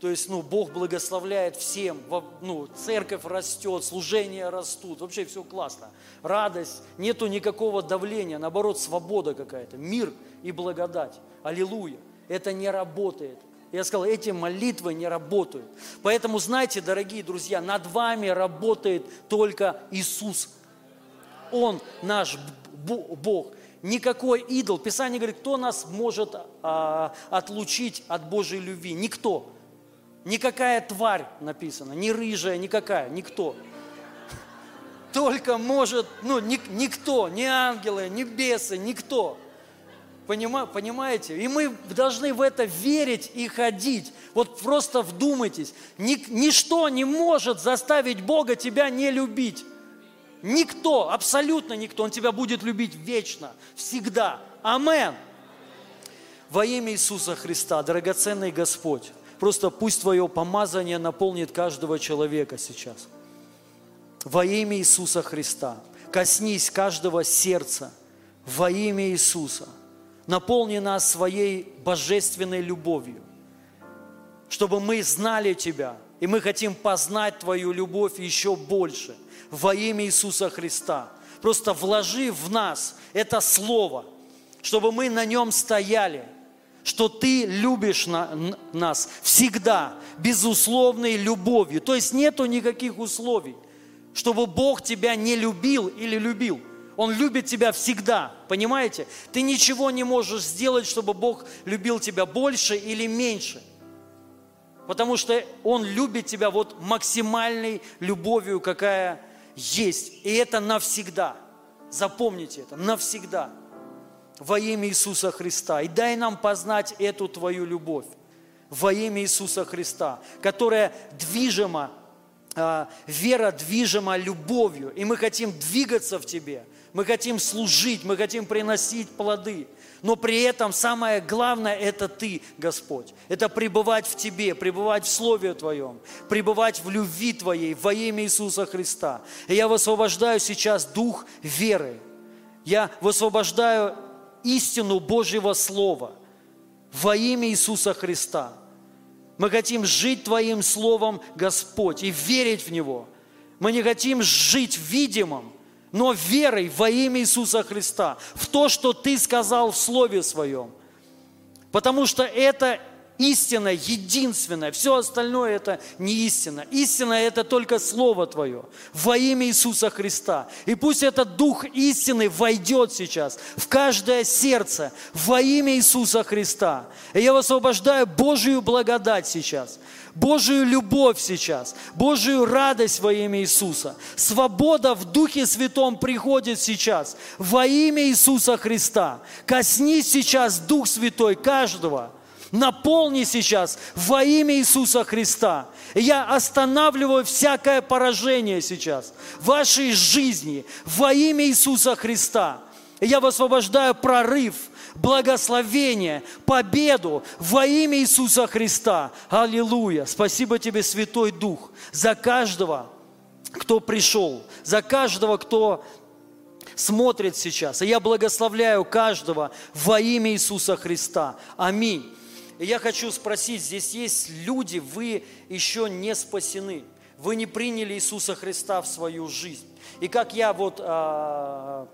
[0.00, 2.00] То есть, ну, Бог благословляет всем,
[2.40, 5.90] ну, церковь растет, служения растут, вообще все классно.
[6.22, 11.18] Радость, нету никакого давления, наоборот, свобода какая-то, мир и благодать.
[11.42, 11.98] Аллилуйя.
[12.28, 13.38] Это не работает.
[13.72, 15.66] Я сказал, эти молитвы не работают.
[16.02, 20.48] Поэтому, знаете, дорогие друзья, над вами работает только Иисус.
[21.50, 22.38] Он наш
[22.72, 23.48] Бог.
[23.82, 24.78] Никакой идол.
[24.78, 28.92] Писание говорит, кто нас может а, отлучить от Божьей любви?
[28.92, 29.46] Никто.
[30.28, 33.56] Никакая тварь написано, ни рыжая, никакая, никто.
[35.14, 39.38] Только может, ну, ни, никто, ни ангелы, ни бесы, никто.
[40.26, 41.42] Понима, понимаете?
[41.42, 44.12] И мы должны в это верить и ходить.
[44.34, 45.72] Вот просто вдумайтесь.
[45.96, 49.64] Ни, ничто не может заставить Бога тебя не любить.
[50.42, 52.02] Никто, абсолютно никто.
[52.02, 54.40] Он тебя будет любить вечно, всегда.
[54.62, 55.14] Амен.
[56.50, 63.08] Во имя Иисуса Христа, драгоценный Господь, Просто пусть Твое помазание наполнит каждого человека сейчас.
[64.24, 65.78] Во имя Иисуса Христа.
[66.10, 67.92] Коснись каждого сердца.
[68.46, 69.68] Во имя Иисуса.
[70.26, 73.22] Наполни нас своей божественной любовью.
[74.48, 75.96] Чтобы мы знали Тебя.
[76.18, 79.16] И мы хотим познать Твою любовь еще больше.
[79.50, 81.10] Во имя Иисуса Христа.
[81.40, 84.04] Просто вложи в нас это Слово,
[84.62, 86.26] чтобы мы на нем стояли–
[86.88, 88.34] что ты любишь на,
[88.72, 91.82] нас всегда, безусловной любовью.
[91.82, 93.56] То есть нету никаких условий,
[94.14, 96.62] чтобы Бог тебя не любил или любил.
[96.96, 99.06] Он любит тебя всегда, понимаете?
[99.32, 103.62] Ты ничего не можешь сделать, чтобы Бог любил тебя больше или меньше.
[104.86, 109.20] Потому что Он любит тебя вот максимальной любовью, какая
[109.54, 110.24] есть.
[110.24, 111.36] И это навсегда.
[111.90, 113.52] Запомните это, навсегда
[114.38, 115.82] во имя Иисуса Христа.
[115.82, 118.06] И дай нам познать эту Твою любовь
[118.70, 121.90] во имя Иисуса Христа, которая движима,
[122.54, 124.92] а, вера движима любовью.
[124.94, 129.66] И мы хотим двигаться в Тебе, мы хотим служить, мы хотим приносить плоды.
[130.02, 133.14] Но при этом самое главное– это Ты, Господь.
[133.28, 138.64] Это пребывать в Тебе, пребывать в Слове Твоем, пребывать в любви Твоей во имя Иисуса
[138.64, 139.22] Христа.
[139.48, 142.00] И я высвобождаю сейчас дух веры.
[142.64, 143.96] Я высвобождаю
[144.44, 146.12] истину Божьего Слова
[146.92, 148.52] во имя Иисуса Христа.
[149.36, 153.08] Мы хотим жить Твоим Словом, Господь, и верить в Него.
[153.60, 155.52] Мы не хотим жить видимым,
[155.92, 160.70] но верой во имя Иисуса Христа, в то, что Ты сказал в Слове Своем.
[161.70, 162.80] Потому что это
[163.18, 166.64] истина единственная, все остальное это не истина.
[166.70, 168.64] Истина это только Слово Твое
[168.94, 170.48] во имя Иисуса Христа.
[170.66, 176.86] И пусть этот Дух истины войдет сейчас в каждое сердце во имя Иисуса Христа.
[177.12, 179.78] И я высвобождаю Божию благодать сейчас.
[180.14, 183.94] Божию любовь сейчас, Божию радость во имя Иисуса.
[184.16, 189.20] Свобода в Духе Святом приходит сейчас во имя Иисуса Христа.
[189.46, 192.10] Коснись сейчас Дух Святой каждого–
[192.50, 195.68] Наполни сейчас во имя Иисуса Христа.
[195.94, 202.60] Я останавливаю всякое поражение сейчас в вашей жизни во имя Иисуса Христа.
[203.00, 204.54] Я высвобождаю прорыв,
[204.96, 209.12] благословение, победу во имя Иисуса Христа.
[209.28, 210.04] Аллилуйя.
[210.06, 212.90] Спасибо тебе, Святой Дух, за каждого,
[213.52, 215.84] кто пришел, за каждого, кто
[216.74, 217.82] смотрит сейчас.
[217.82, 221.36] И я благословляю каждого во имя Иисуса Христа.
[221.56, 222.14] Аминь.
[222.58, 226.84] И я хочу спросить, здесь есть люди, вы еще не спасены.
[227.18, 229.66] Вы не приняли Иисуса Христа в свою жизнь.
[230.00, 231.88] И как я вот а,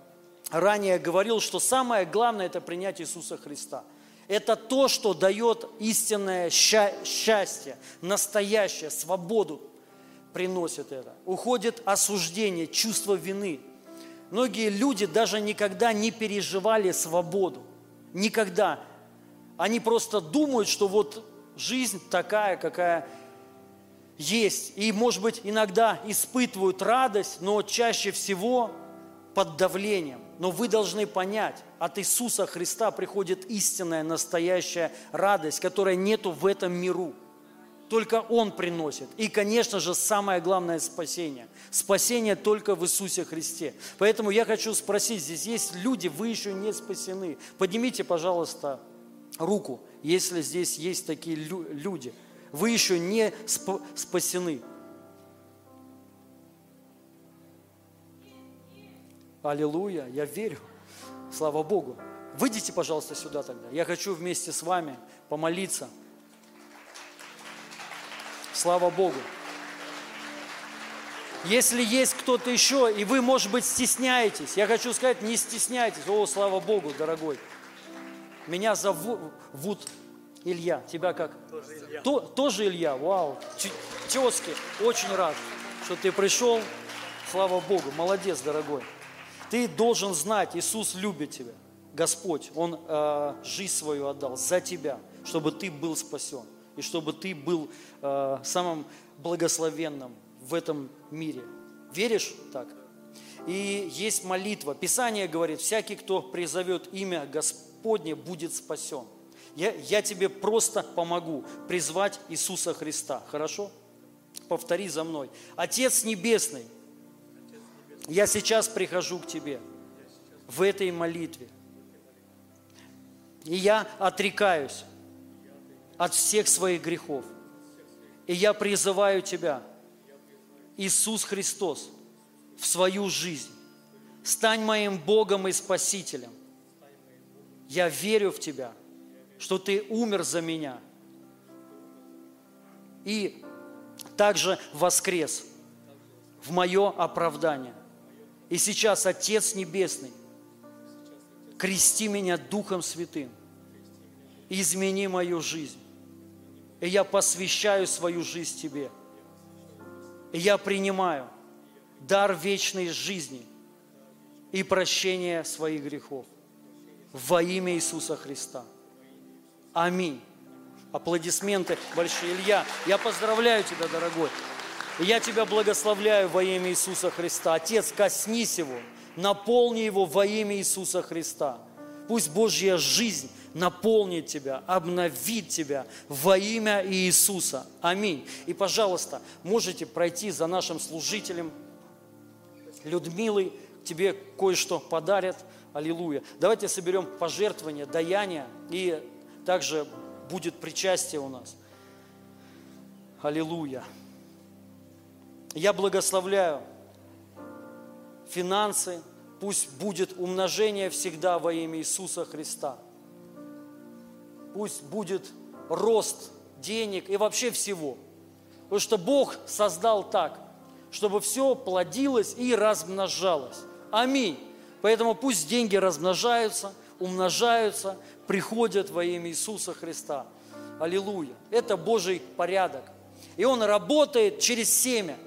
[0.50, 3.84] ранее говорил, что самое главное– это принять Иисуса Христа.
[4.28, 9.60] Это то, что дает истинное счастье, настоящее, свободу
[10.32, 11.14] приносит это.
[11.26, 13.60] Уходит осуждение, чувство вины.
[14.30, 17.62] Многие люди даже никогда не переживали свободу.
[18.12, 18.80] Никогда.
[19.56, 21.24] Они просто думают, что вот
[21.56, 23.06] жизнь такая, какая
[24.18, 24.72] есть.
[24.76, 28.70] И, может быть, иногда испытывают радость, но чаще всего
[29.34, 30.20] под давлением.
[30.38, 36.72] Но вы должны понять, от Иисуса Христа приходит истинная, настоящая радость, которая нету в этом
[36.72, 37.12] миру.
[37.88, 39.08] Только Он приносит.
[39.16, 41.46] И, конечно же, самое главное– спасение.
[41.70, 43.74] Спасение только в Иисусе Христе.
[43.98, 47.36] Поэтому я хочу спросить, здесь есть люди, вы еще не спасены.
[47.58, 48.80] Поднимите, пожалуйста,
[49.38, 52.12] руку, если здесь есть такие люди.
[52.52, 53.32] Вы еще не
[53.94, 54.60] спасены.
[59.42, 60.58] Аллилуйя, я верю.
[61.32, 61.96] Слава Богу.
[62.38, 63.68] Выйдите, пожалуйста, сюда тогда.
[63.70, 65.88] Я хочу вместе с вами помолиться.
[68.52, 69.18] Слава Богу.
[71.44, 76.08] Если есть кто-то еще, и вы, может быть, стесняетесь, я хочу сказать, не стесняйтесь.
[76.08, 77.38] О, слава Богу, дорогой.
[78.46, 79.88] Меня зовут
[80.44, 80.82] Илья.
[80.90, 81.32] Тебя как?
[81.50, 82.00] Тоже Илья.
[82.02, 83.38] То, тоже Илья, вау.
[84.08, 84.50] Тезки,
[84.82, 85.34] очень рад,
[85.84, 86.60] что ты пришел.
[87.30, 88.82] Слава Богу, молодец, дорогой.
[89.50, 91.52] Ты должен знать, Иисус любит тебя.
[91.94, 96.42] Господь, Он э, жизнь свою отдал за тебя, чтобы ты был спасен
[96.76, 97.70] и чтобы ты был
[98.02, 98.84] э, самым
[99.18, 101.42] благословенным в этом мире.
[101.92, 102.68] Веришь так?
[103.46, 104.74] И есть молитва.
[104.74, 107.26] Писание говорит, всякий, кто призовет имя
[107.84, 109.04] Господне, будет спасен.
[109.56, 113.22] Я, я тебе просто помогу призвать Иисуса Христа.
[113.30, 113.70] Хорошо?
[114.48, 115.30] Повтори за мной.
[115.54, 116.64] Отец Небесный,
[118.08, 119.60] я сейчас прихожу к Тебе
[120.46, 121.46] в этой молитве.
[123.44, 124.84] И я отрекаюсь
[125.98, 127.26] от всех своих грехов.
[128.26, 129.62] И я призываю Тебя,
[130.78, 131.90] Иисус Христос,
[132.58, 133.50] в свою жизнь.
[134.22, 136.30] Стань моим Богом и Спасителем.
[137.74, 138.72] Я верю в Тебя,
[139.36, 140.78] что Ты умер за меня.
[143.04, 143.42] И
[144.16, 145.44] также воскрес
[146.40, 147.74] в мое оправдание.
[148.48, 150.12] И сейчас, Отец Небесный,
[151.58, 153.28] крести меня Духом Святым,
[154.48, 155.80] измени мою жизнь.
[156.80, 158.88] И я посвящаю свою жизнь Тебе.
[160.32, 161.28] И я принимаю
[162.02, 163.44] дар вечной жизни
[164.52, 166.24] и прощения своих грехов
[167.14, 168.64] во имя Иисуса Христа.
[169.72, 170.20] Аминь.
[170.92, 172.34] Аплодисменты большие.
[172.34, 174.28] Илья, я поздравляю тебя, дорогой.
[174.98, 177.54] Я тебя благословляю во имя Иисуса Христа.
[177.54, 178.76] Отец, коснись его,
[179.16, 181.58] наполни его во имя Иисуса Христа.
[182.08, 187.66] Пусть Божья жизнь наполнит тебя, обновит тебя во имя Иисуса.
[187.80, 188.26] Аминь.
[188.46, 191.52] И, пожалуйста, можете пройти за нашим служителем
[192.82, 193.52] Людмилой,
[193.84, 195.36] тебе кое-что подарят.
[195.74, 196.22] Аллилуйя.
[196.38, 199.02] Давайте соберем пожертвования, даяния, и
[199.44, 199.86] также
[200.30, 201.56] будет причастие у нас.
[203.20, 203.82] Аллилуйя.
[205.52, 206.60] Я благословляю
[208.28, 209.02] финансы,
[209.40, 212.78] пусть будет умножение всегда во имя Иисуса Христа.
[214.54, 215.26] Пусть будет
[215.68, 217.98] рост денег и вообще всего.
[218.64, 220.38] Потому что Бог создал так,
[220.92, 223.58] чтобы все плодилось и размножалось.
[223.90, 224.38] Аминь.
[224.84, 230.26] Поэтому пусть деньги размножаются, умножаются, приходят во имя Иисуса Христа.
[230.78, 231.32] Аллилуйя.
[231.50, 232.84] Это Божий порядок.
[233.38, 235.16] И он работает через семя–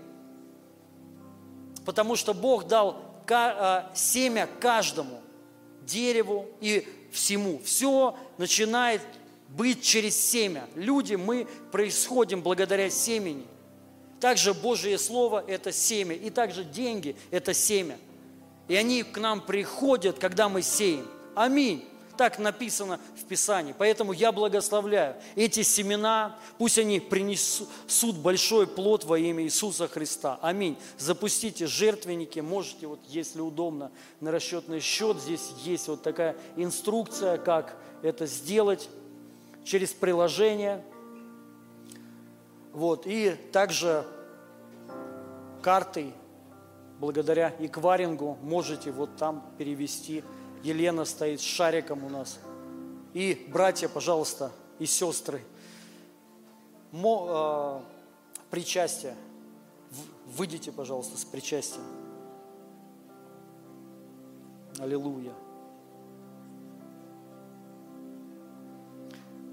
[1.88, 5.22] потому что Бог дал а, семя каждому
[5.84, 7.62] дереву и всему.
[7.64, 9.02] Все начинает
[9.48, 10.68] быть через семя.
[10.76, 13.46] Люди, мы происходим благодаря семени.
[14.20, 17.98] Также Божье Слово– это семя, и также деньги– это семя.
[18.68, 21.08] И они к нам приходят, когда мы сеем.
[21.36, 21.88] Аминь.
[22.18, 23.76] Так написано в Писании.
[23.78, 30.40] Поэтому я благословляю эти семена, пусть они принесут большой плод во имя Иисуса Христа.
[30.42, 30.78] Аминь.
[30.98, 35.20] Запустите жертвенники, можете, вот если удобно, на расчетный счет.
[35.22, 38.90] Здесь есть вот такая инструкция, как это сделать
[39.64, 40.84] через приложение.
[42.74, 43.06] Вот.
[43.06, 44.06] И также
[45.62, 46.14] картой,
[47.00, 50.24] благодаря эквайрингу, можете вот там перевести
[50.64, 52.40] Елена стоит с шариком у нас.
[53.14, 55.42] И братья, пожалуйста, и сестры,
[56.92, 59.16] мо, э, причастие.
[60.26, 61.84] Выйдите, пожалуйста, с причастием.
[64.80, 65.34] Аллилуйя.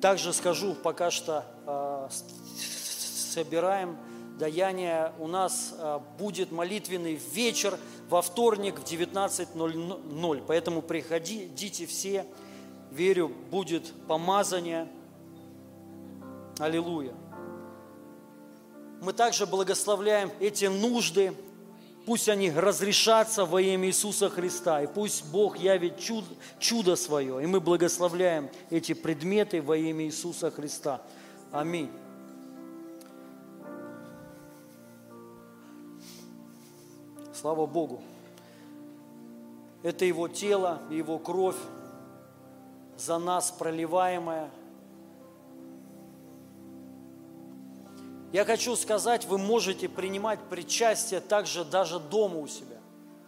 [0.01, 2.09] Также скажу, пока что э,
[2.59, 3.97] собираем
[4.39, 7.78] даяние, у нас э, будет молитвенный вечер–
[8.09, 10.45] во вторник в 19.00.
[10.47, 12.26] Поэтому приходите все.
[12.91, 14.89] Верю, будет помазание.
[16.59, 17.12] Аллилуйя.
[19.01, 21.35] Мы также благословляем эти нужды.
[22.07, 24.82] Пусть они разрешатся во имя Иисуса Христа.
[24.82, 26.26] И пусть Бог явит чудо,
[26.59, 27.43] чудо свое.
[27.43, 31.03] И мы благословляем эти предметы во имя Иисуса Христа.
[31.51, 31.91] Аминь.
[37.45, 38.01] Слава Богу.
[39.82, 41.59] Это Его тело, Его кровь
[42.97, 44.49] за нас проливаемая.
[48.32, 52.78] Я хочу сказать, вы можете принимать причастие также даже дома у себя.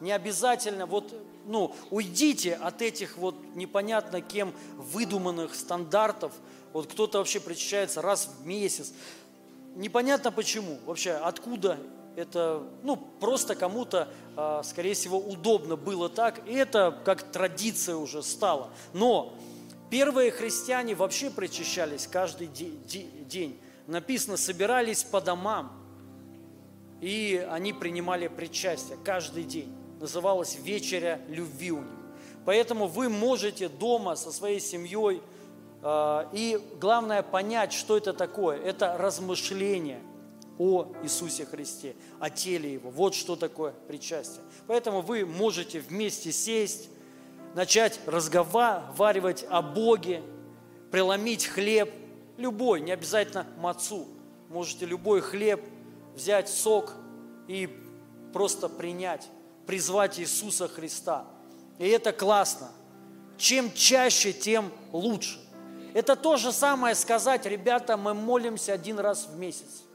[0.01, 1.13] Не обязательно, вот,
[1.45, 6.33] ну, уйдите от этих вот непонятно кем выдуманных стандартов.
[6.73, 8.95] Вот кто-то вообще причащается раз в месяц.
[9.75, 11.79] непонятно почему, вообще откуда
[12.17, 18.23] это, ну, просто кому-то, а, скорее всего, удобно было так, и это как традиция уже
[18.23, 18.71] стала.
[18.95, 19.35] Но
[19.91, 23.61] первые христиане вообще причащались каждый день.
[23.87, 25.73] Написано, собирались по домам,
[27.01, 29.73] и они принимали причастие каждый день.
[30.01, 31.91] Называлась вечеря любви у них.
[32.47, 35.21] Поэтому вы можете дома со своей семьей,
[35.83, 38.59] а, и главное понять, что это такое.
[38.59, 40.01] Это размышление–
[40.59, 42.91] о Иисусе Христе, о теле Его.
[42.91, 44.43] Вот что такое причастие.
[44.67, 46.89] Поэтому вы можете вместе сесть,
[47.55, 50.23] начать разговаривать о Боге,
[50.91, 51.93] преломить хлеб,
[52.37, 54.07] любой, не обязательно мацу.
[54.49, 55.63] Можете любой хлеб
[56.15, 56.93] взять сок
[57.49, 57.69] и
[58.33, 59.29] просто принять,
[59.67, 61.27] призвать Иисуса Христа.
[61.79, 62.71] И это классно.
[63.37, 65.39] Чем чаще, тем лучше.
[65.93, 69.86] Это то же самое сказать, ребята, мы молимся один раз в месяц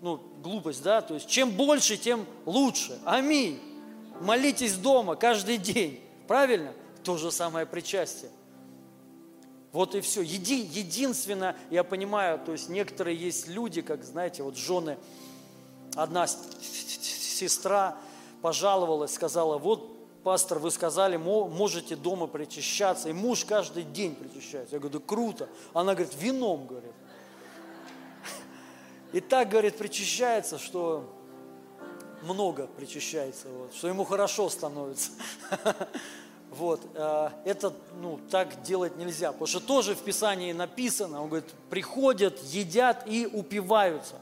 [0.00, 2.98] ну, глупость, да, то есть чем больше, тем лучше.
[3.04, 3.60] Аминь.
[4.20, 6.72] Молитесь дома каждый день, правильно?
[7.04, 8.30] То же самое причастие.
[9.72, 10.22] Вот и все.
[10.22, 14.98] Еди, единственно, я понимаю, то есть некоторые есть люди, как, знаете, вот жены,
[15.94, 17.96] одна сестра
[18.40, 24.76] пожаловалась, сказала, вот, пастор, вы сказали, можете дома причащаться, и муж каждый день причащается.
[24.76, 25.48] Я говорю, да круто.
[25.74, 26.92] Она говорит, вином, говорит.
[29.12, 31.14] И так, говорит, причащается, что
[32.22, 35.10] много причащается, вот, что ему хорошо становится.
[36.50, 41.50] Вот, э, это, ну, так делать нельзя, потому что тоже в Писании написано, он говорит,
[41.68, 44.14] приходят, едят и упиваются.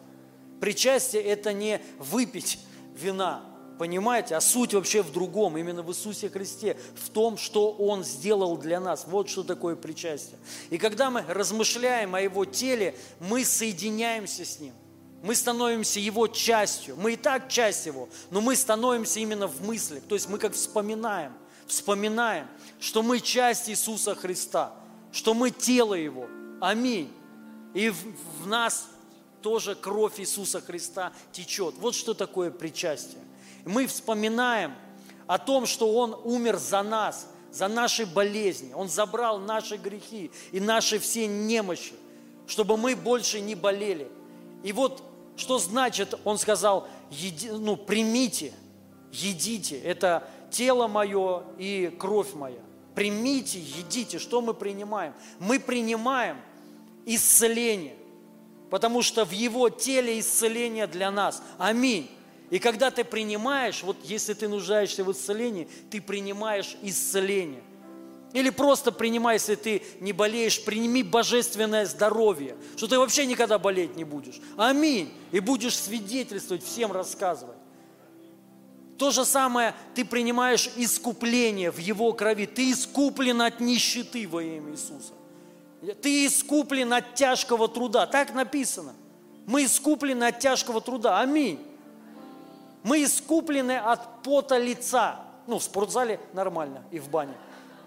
[0.60, 2.58] Причастие– это не выпить
[2.96, 3.44] вина,
[3.78, 8.56] понимаете, а суть вообще в другом, именно в Иисусе Христе, в том, что Он сделал
[8.56, 9.04] для нас.
[9.06, 10.38] Вот что такое причастие.
[10.70, 14.74] И когда мы размышляем о Его теле, мы соединяемся с Ним.
[15.22, 16.96] Мы становимся Его частью.
[16.96, 20.02] Мы и так часть Его, но мы становимся именно в мыслях.
[20.08, 21.32] То есть мы как вспоминаем,
[21.66, 22.46] вспоминаем,
[22.78, 24.72] что мы часть Иисуса Христа,
[25.12, 26.28] что мы тело Его.
[26.60, 27.12] Аминь.
[27.74, 27.96] И в,
[28.42, 28.88] в нас
[29.42, 31.74] тоже кровь Иисуса Христа течет.
[31.78, 33.22] Вот что такое причастие.
[33.66, 34.74] Мы вспоминаем
[35.26, 38.72] о том, что Он умер за нас, за наши болезни.
[38.72, 41.94] Он забрал наши грехи и наши все немощи,
[42.46, 44.10] чтобы мы больше не болели.
[44.62, 45.02] И вот
[45.36, 48.52] что значит, он сказал, еди, ну, примите,
[49.12, 52.60] едите, это тело мое и кровь моя.
[52.94, 54.18] Примите, едите.
[54.18, 55.12] Что мы принимаем?
[55.38, 56.38] Мы принимаем
[57.04, 57.96] исцеление,
[58.70, 61.42] потому что в его теле исцеление для нас.
[61.58, 62.10] Аминь.
[62.50, 67.62] И когда ты принимаешь, вот если ты нуждаешься в исцелении, ты принимаешь исцеление.
[68.32, 73.96] Или просто принимай, если ты не болеешь, прими божественное здоровье, что ты вообще никогда болеть
[73.96, 74.40] не будешь.
[74.56, 75.12] Аминь.
[75.32, 77.56] И будешь свидетельствовать, всем рассказывать.
[78.98, 82.46] То же самое, ты принимаешь искупление в Его крови.
[82.46, 85.12] Ты искуплен от нищеты во имя Иисуса.
[86.02, 88.06] Ты искуплен от тяжкого труда.
[88.06, 88.94] Так написано.
[89.46, 91.20] Мы искуплены от тяжкого труда.
[91.20, 91.60] Аминь.
[92.86, 95.16] Мы искуплены от пота лица.
[95.48, 97.34] Ну, в спортзале нормально и в бане.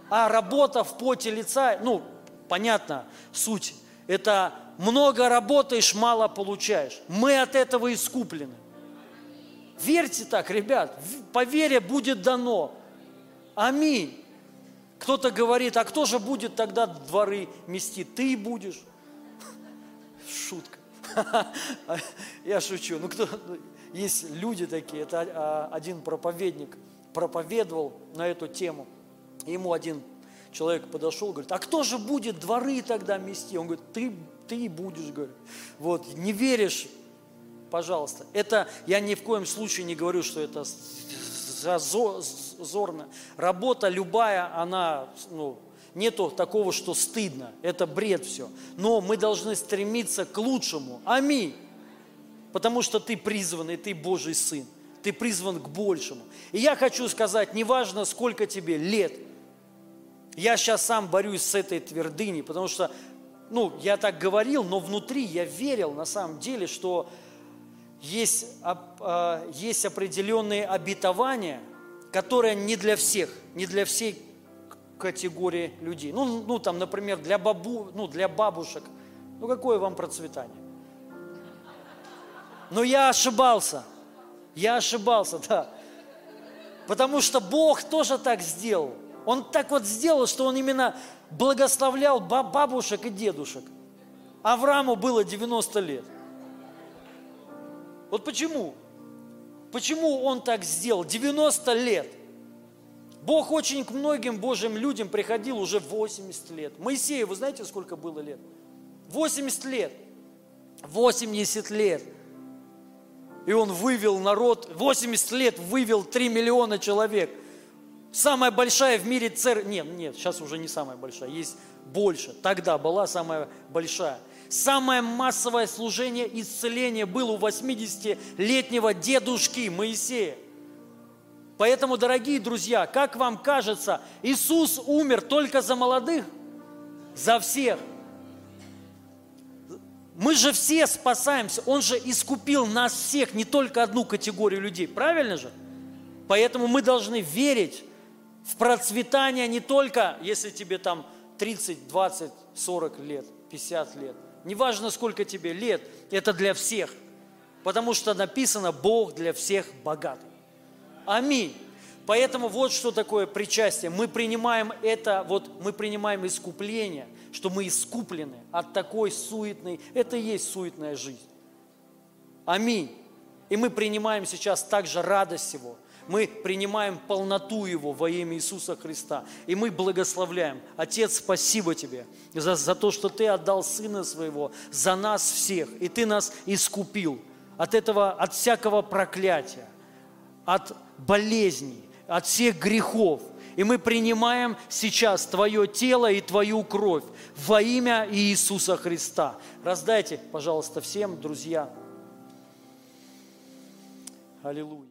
[0.10, 2.02] А работа в поте лица, ну,
[2.50, 3.76] понятно, суть.
[4.08, 7.00] Это много работаешь, мало получаешь.
[7.08, 8.56] Мы от этого искуплены.
[9.82, 11.00] Верьте так, ребят,
[11.32, 12.74] по вере будет дано.
[13.56, 14.22] Аминь.
[15.00, 18.04] Кто-то говорит, а кто же будет тогда дворы мести?
[18.04, 18.82] Ты будешь.
[20.30, 20.78] Шутка.
[22.44, 23.00] Я шучу.
[23.00, 23.30] Ну, кто,
[23.94, 26.78] есть люди такие, это а, один проповедник
[27.14, 28.86] проповедовал на эту тему–
[29.46, 30.02] ему один
[30.52, 33.56] человек подошел, говорит, а кто же будет дворы тогда мести?
[33.56, 34.14] Он говорит, ты,
[34.48, 35.36] ты будешь, говорит.
[35.78, 36.88] Вот, не веришь,
[37.70, 38.26] пожалуйста.
[38.34, 40.64] Это, я ни в коем случае не говорю, что это
[41.62, 43.08] зазорно.
[43.38, 45.60] Работа любая, она, ну,
[45.94, 47.52] нету такого, что стыдно.
[47.62, 48.50] Это бред все.
[48.78, 51.02] Но мы должны стремиться к лучшему.
[51.06, 51.56] Аминь.
[52.52, 54.66] Потому что ты призванный, ты Божий Сын.
[55.04, 56.24] Ты призван к большему.
[56.52, 59.14] И я хочу сказать, неважно, сколько тебе лет–
[60.40, 62.90] я сейчас сам борюсь с этой твердыней, потому что,
[63.50, 67.10] ну, я так говорил, но внутри я верил на самом деле, что
[68.02, 71.60] есть, а, есть определенные обетования,
[72.14, 74.22] которые не для всех, не для всей
[74.98, 76.14] категории людей.
[76.14, 78.84] Ну, ну там, например, для, бабу, ну, для бабушек.
[79.42, 80.56] Ну, какое вам процветание?
[82.72, 83.84] Но я ошибался.
[84.56, 85.70] Я ошибался, да.
[86.88, 88.94] Потому что Бог тоже так сделал.
[89.26, 90.96] Он так вот сделал, что он именно
[91.32, 93.64] благословлял бабушек и дедушек.
[94.42, 96.04] Аврааму было 90 лет.
[98.10, 98.74] Вот почему?
[99.72, 101.04] Почему Он так сделал?
[101.04, 102.12] 90 лет.
[103.22, 106.80] Бог очень к многим Божьим людям приходил уже 80 лет.
[106.80, 108.40] Моисею, вы знаете, сколько было лет?
[109.10, 109.92] 80 лет.
[110.84, 112.04] 80 лет.
[113.46, 117.30] И он вывел народ, 80 лет вывел 3 миллиона человек.
[118.12, 121.58] Самая большая в мире церковь, нет, нет, сейчас уже не самая большая, есть
[121.94, 122.34] больше.
[122.42, 124.20] Тогда была самая большая.
[124.50, 130.36] Самое массовое служение исцеления было у 80-летнего дедушки Моисея.
[131.60, 136.26] Поэтому, дорогие друзья, как вам кажется, Иисус умер только за молодых?
[137.16, 137.78] За всех.
[140.20, 141.64] Мы же все спасаемся.
[141.66, 144.86] Он же искупил нас всех, не только одну категорию людей.
[144.86, 145.50] Правильно же?
[146.28, 147.86] Поэтому мы должны верить
[148.46, 151.06] в процветание не только, если тебе там
[151.38, 154.16] 30, 20, 40 лет, 50 лет.
[154.44, 155.82] Неважно, сколько тебе лет,
[156.12, 156.94] это для всех.
[157.64, 160.20] Потому что написано, Бог для всех богат.
[161.06, 161.56] Аминь.
[162.06, 163.90] Поэтому вот что такое причастие.
[163.90, 170.22] Мы принимаем это, вот мы принимаем искупление, что мы искуплены от такой суетной, это и
[170.22, 171.28] есть суетная жизнь.
[172.46, 172.96] Аминь.
[173.50, 175.78] И мы принимаем сейчас также радость Его.
[176.08, 179.26] Мы принимаем полноту Его во имя Иисуса Христа.
[179.46, 180.60] И мы благословляем.
[180.76, 185.70] Отец, спасибо Тебе за, за то, что Ты отдал Сына Своего за нас всех.
[185.80, 187.22] И Ты нас искупил
[187.58, 189.68] от этого, от всякого проклятия,
[190.46, 193.22] от болезней, от всех грехов.
[193.60, 197.04] И мы принимаем сейчас Твое тело и Твою кровь
[197.46, 199.36] во имя Иисуса Христа.
[199.66, 201.70] Раздайте, пожалуйста, всем, друзья.
[204.44, 204.89] Аллилуйя.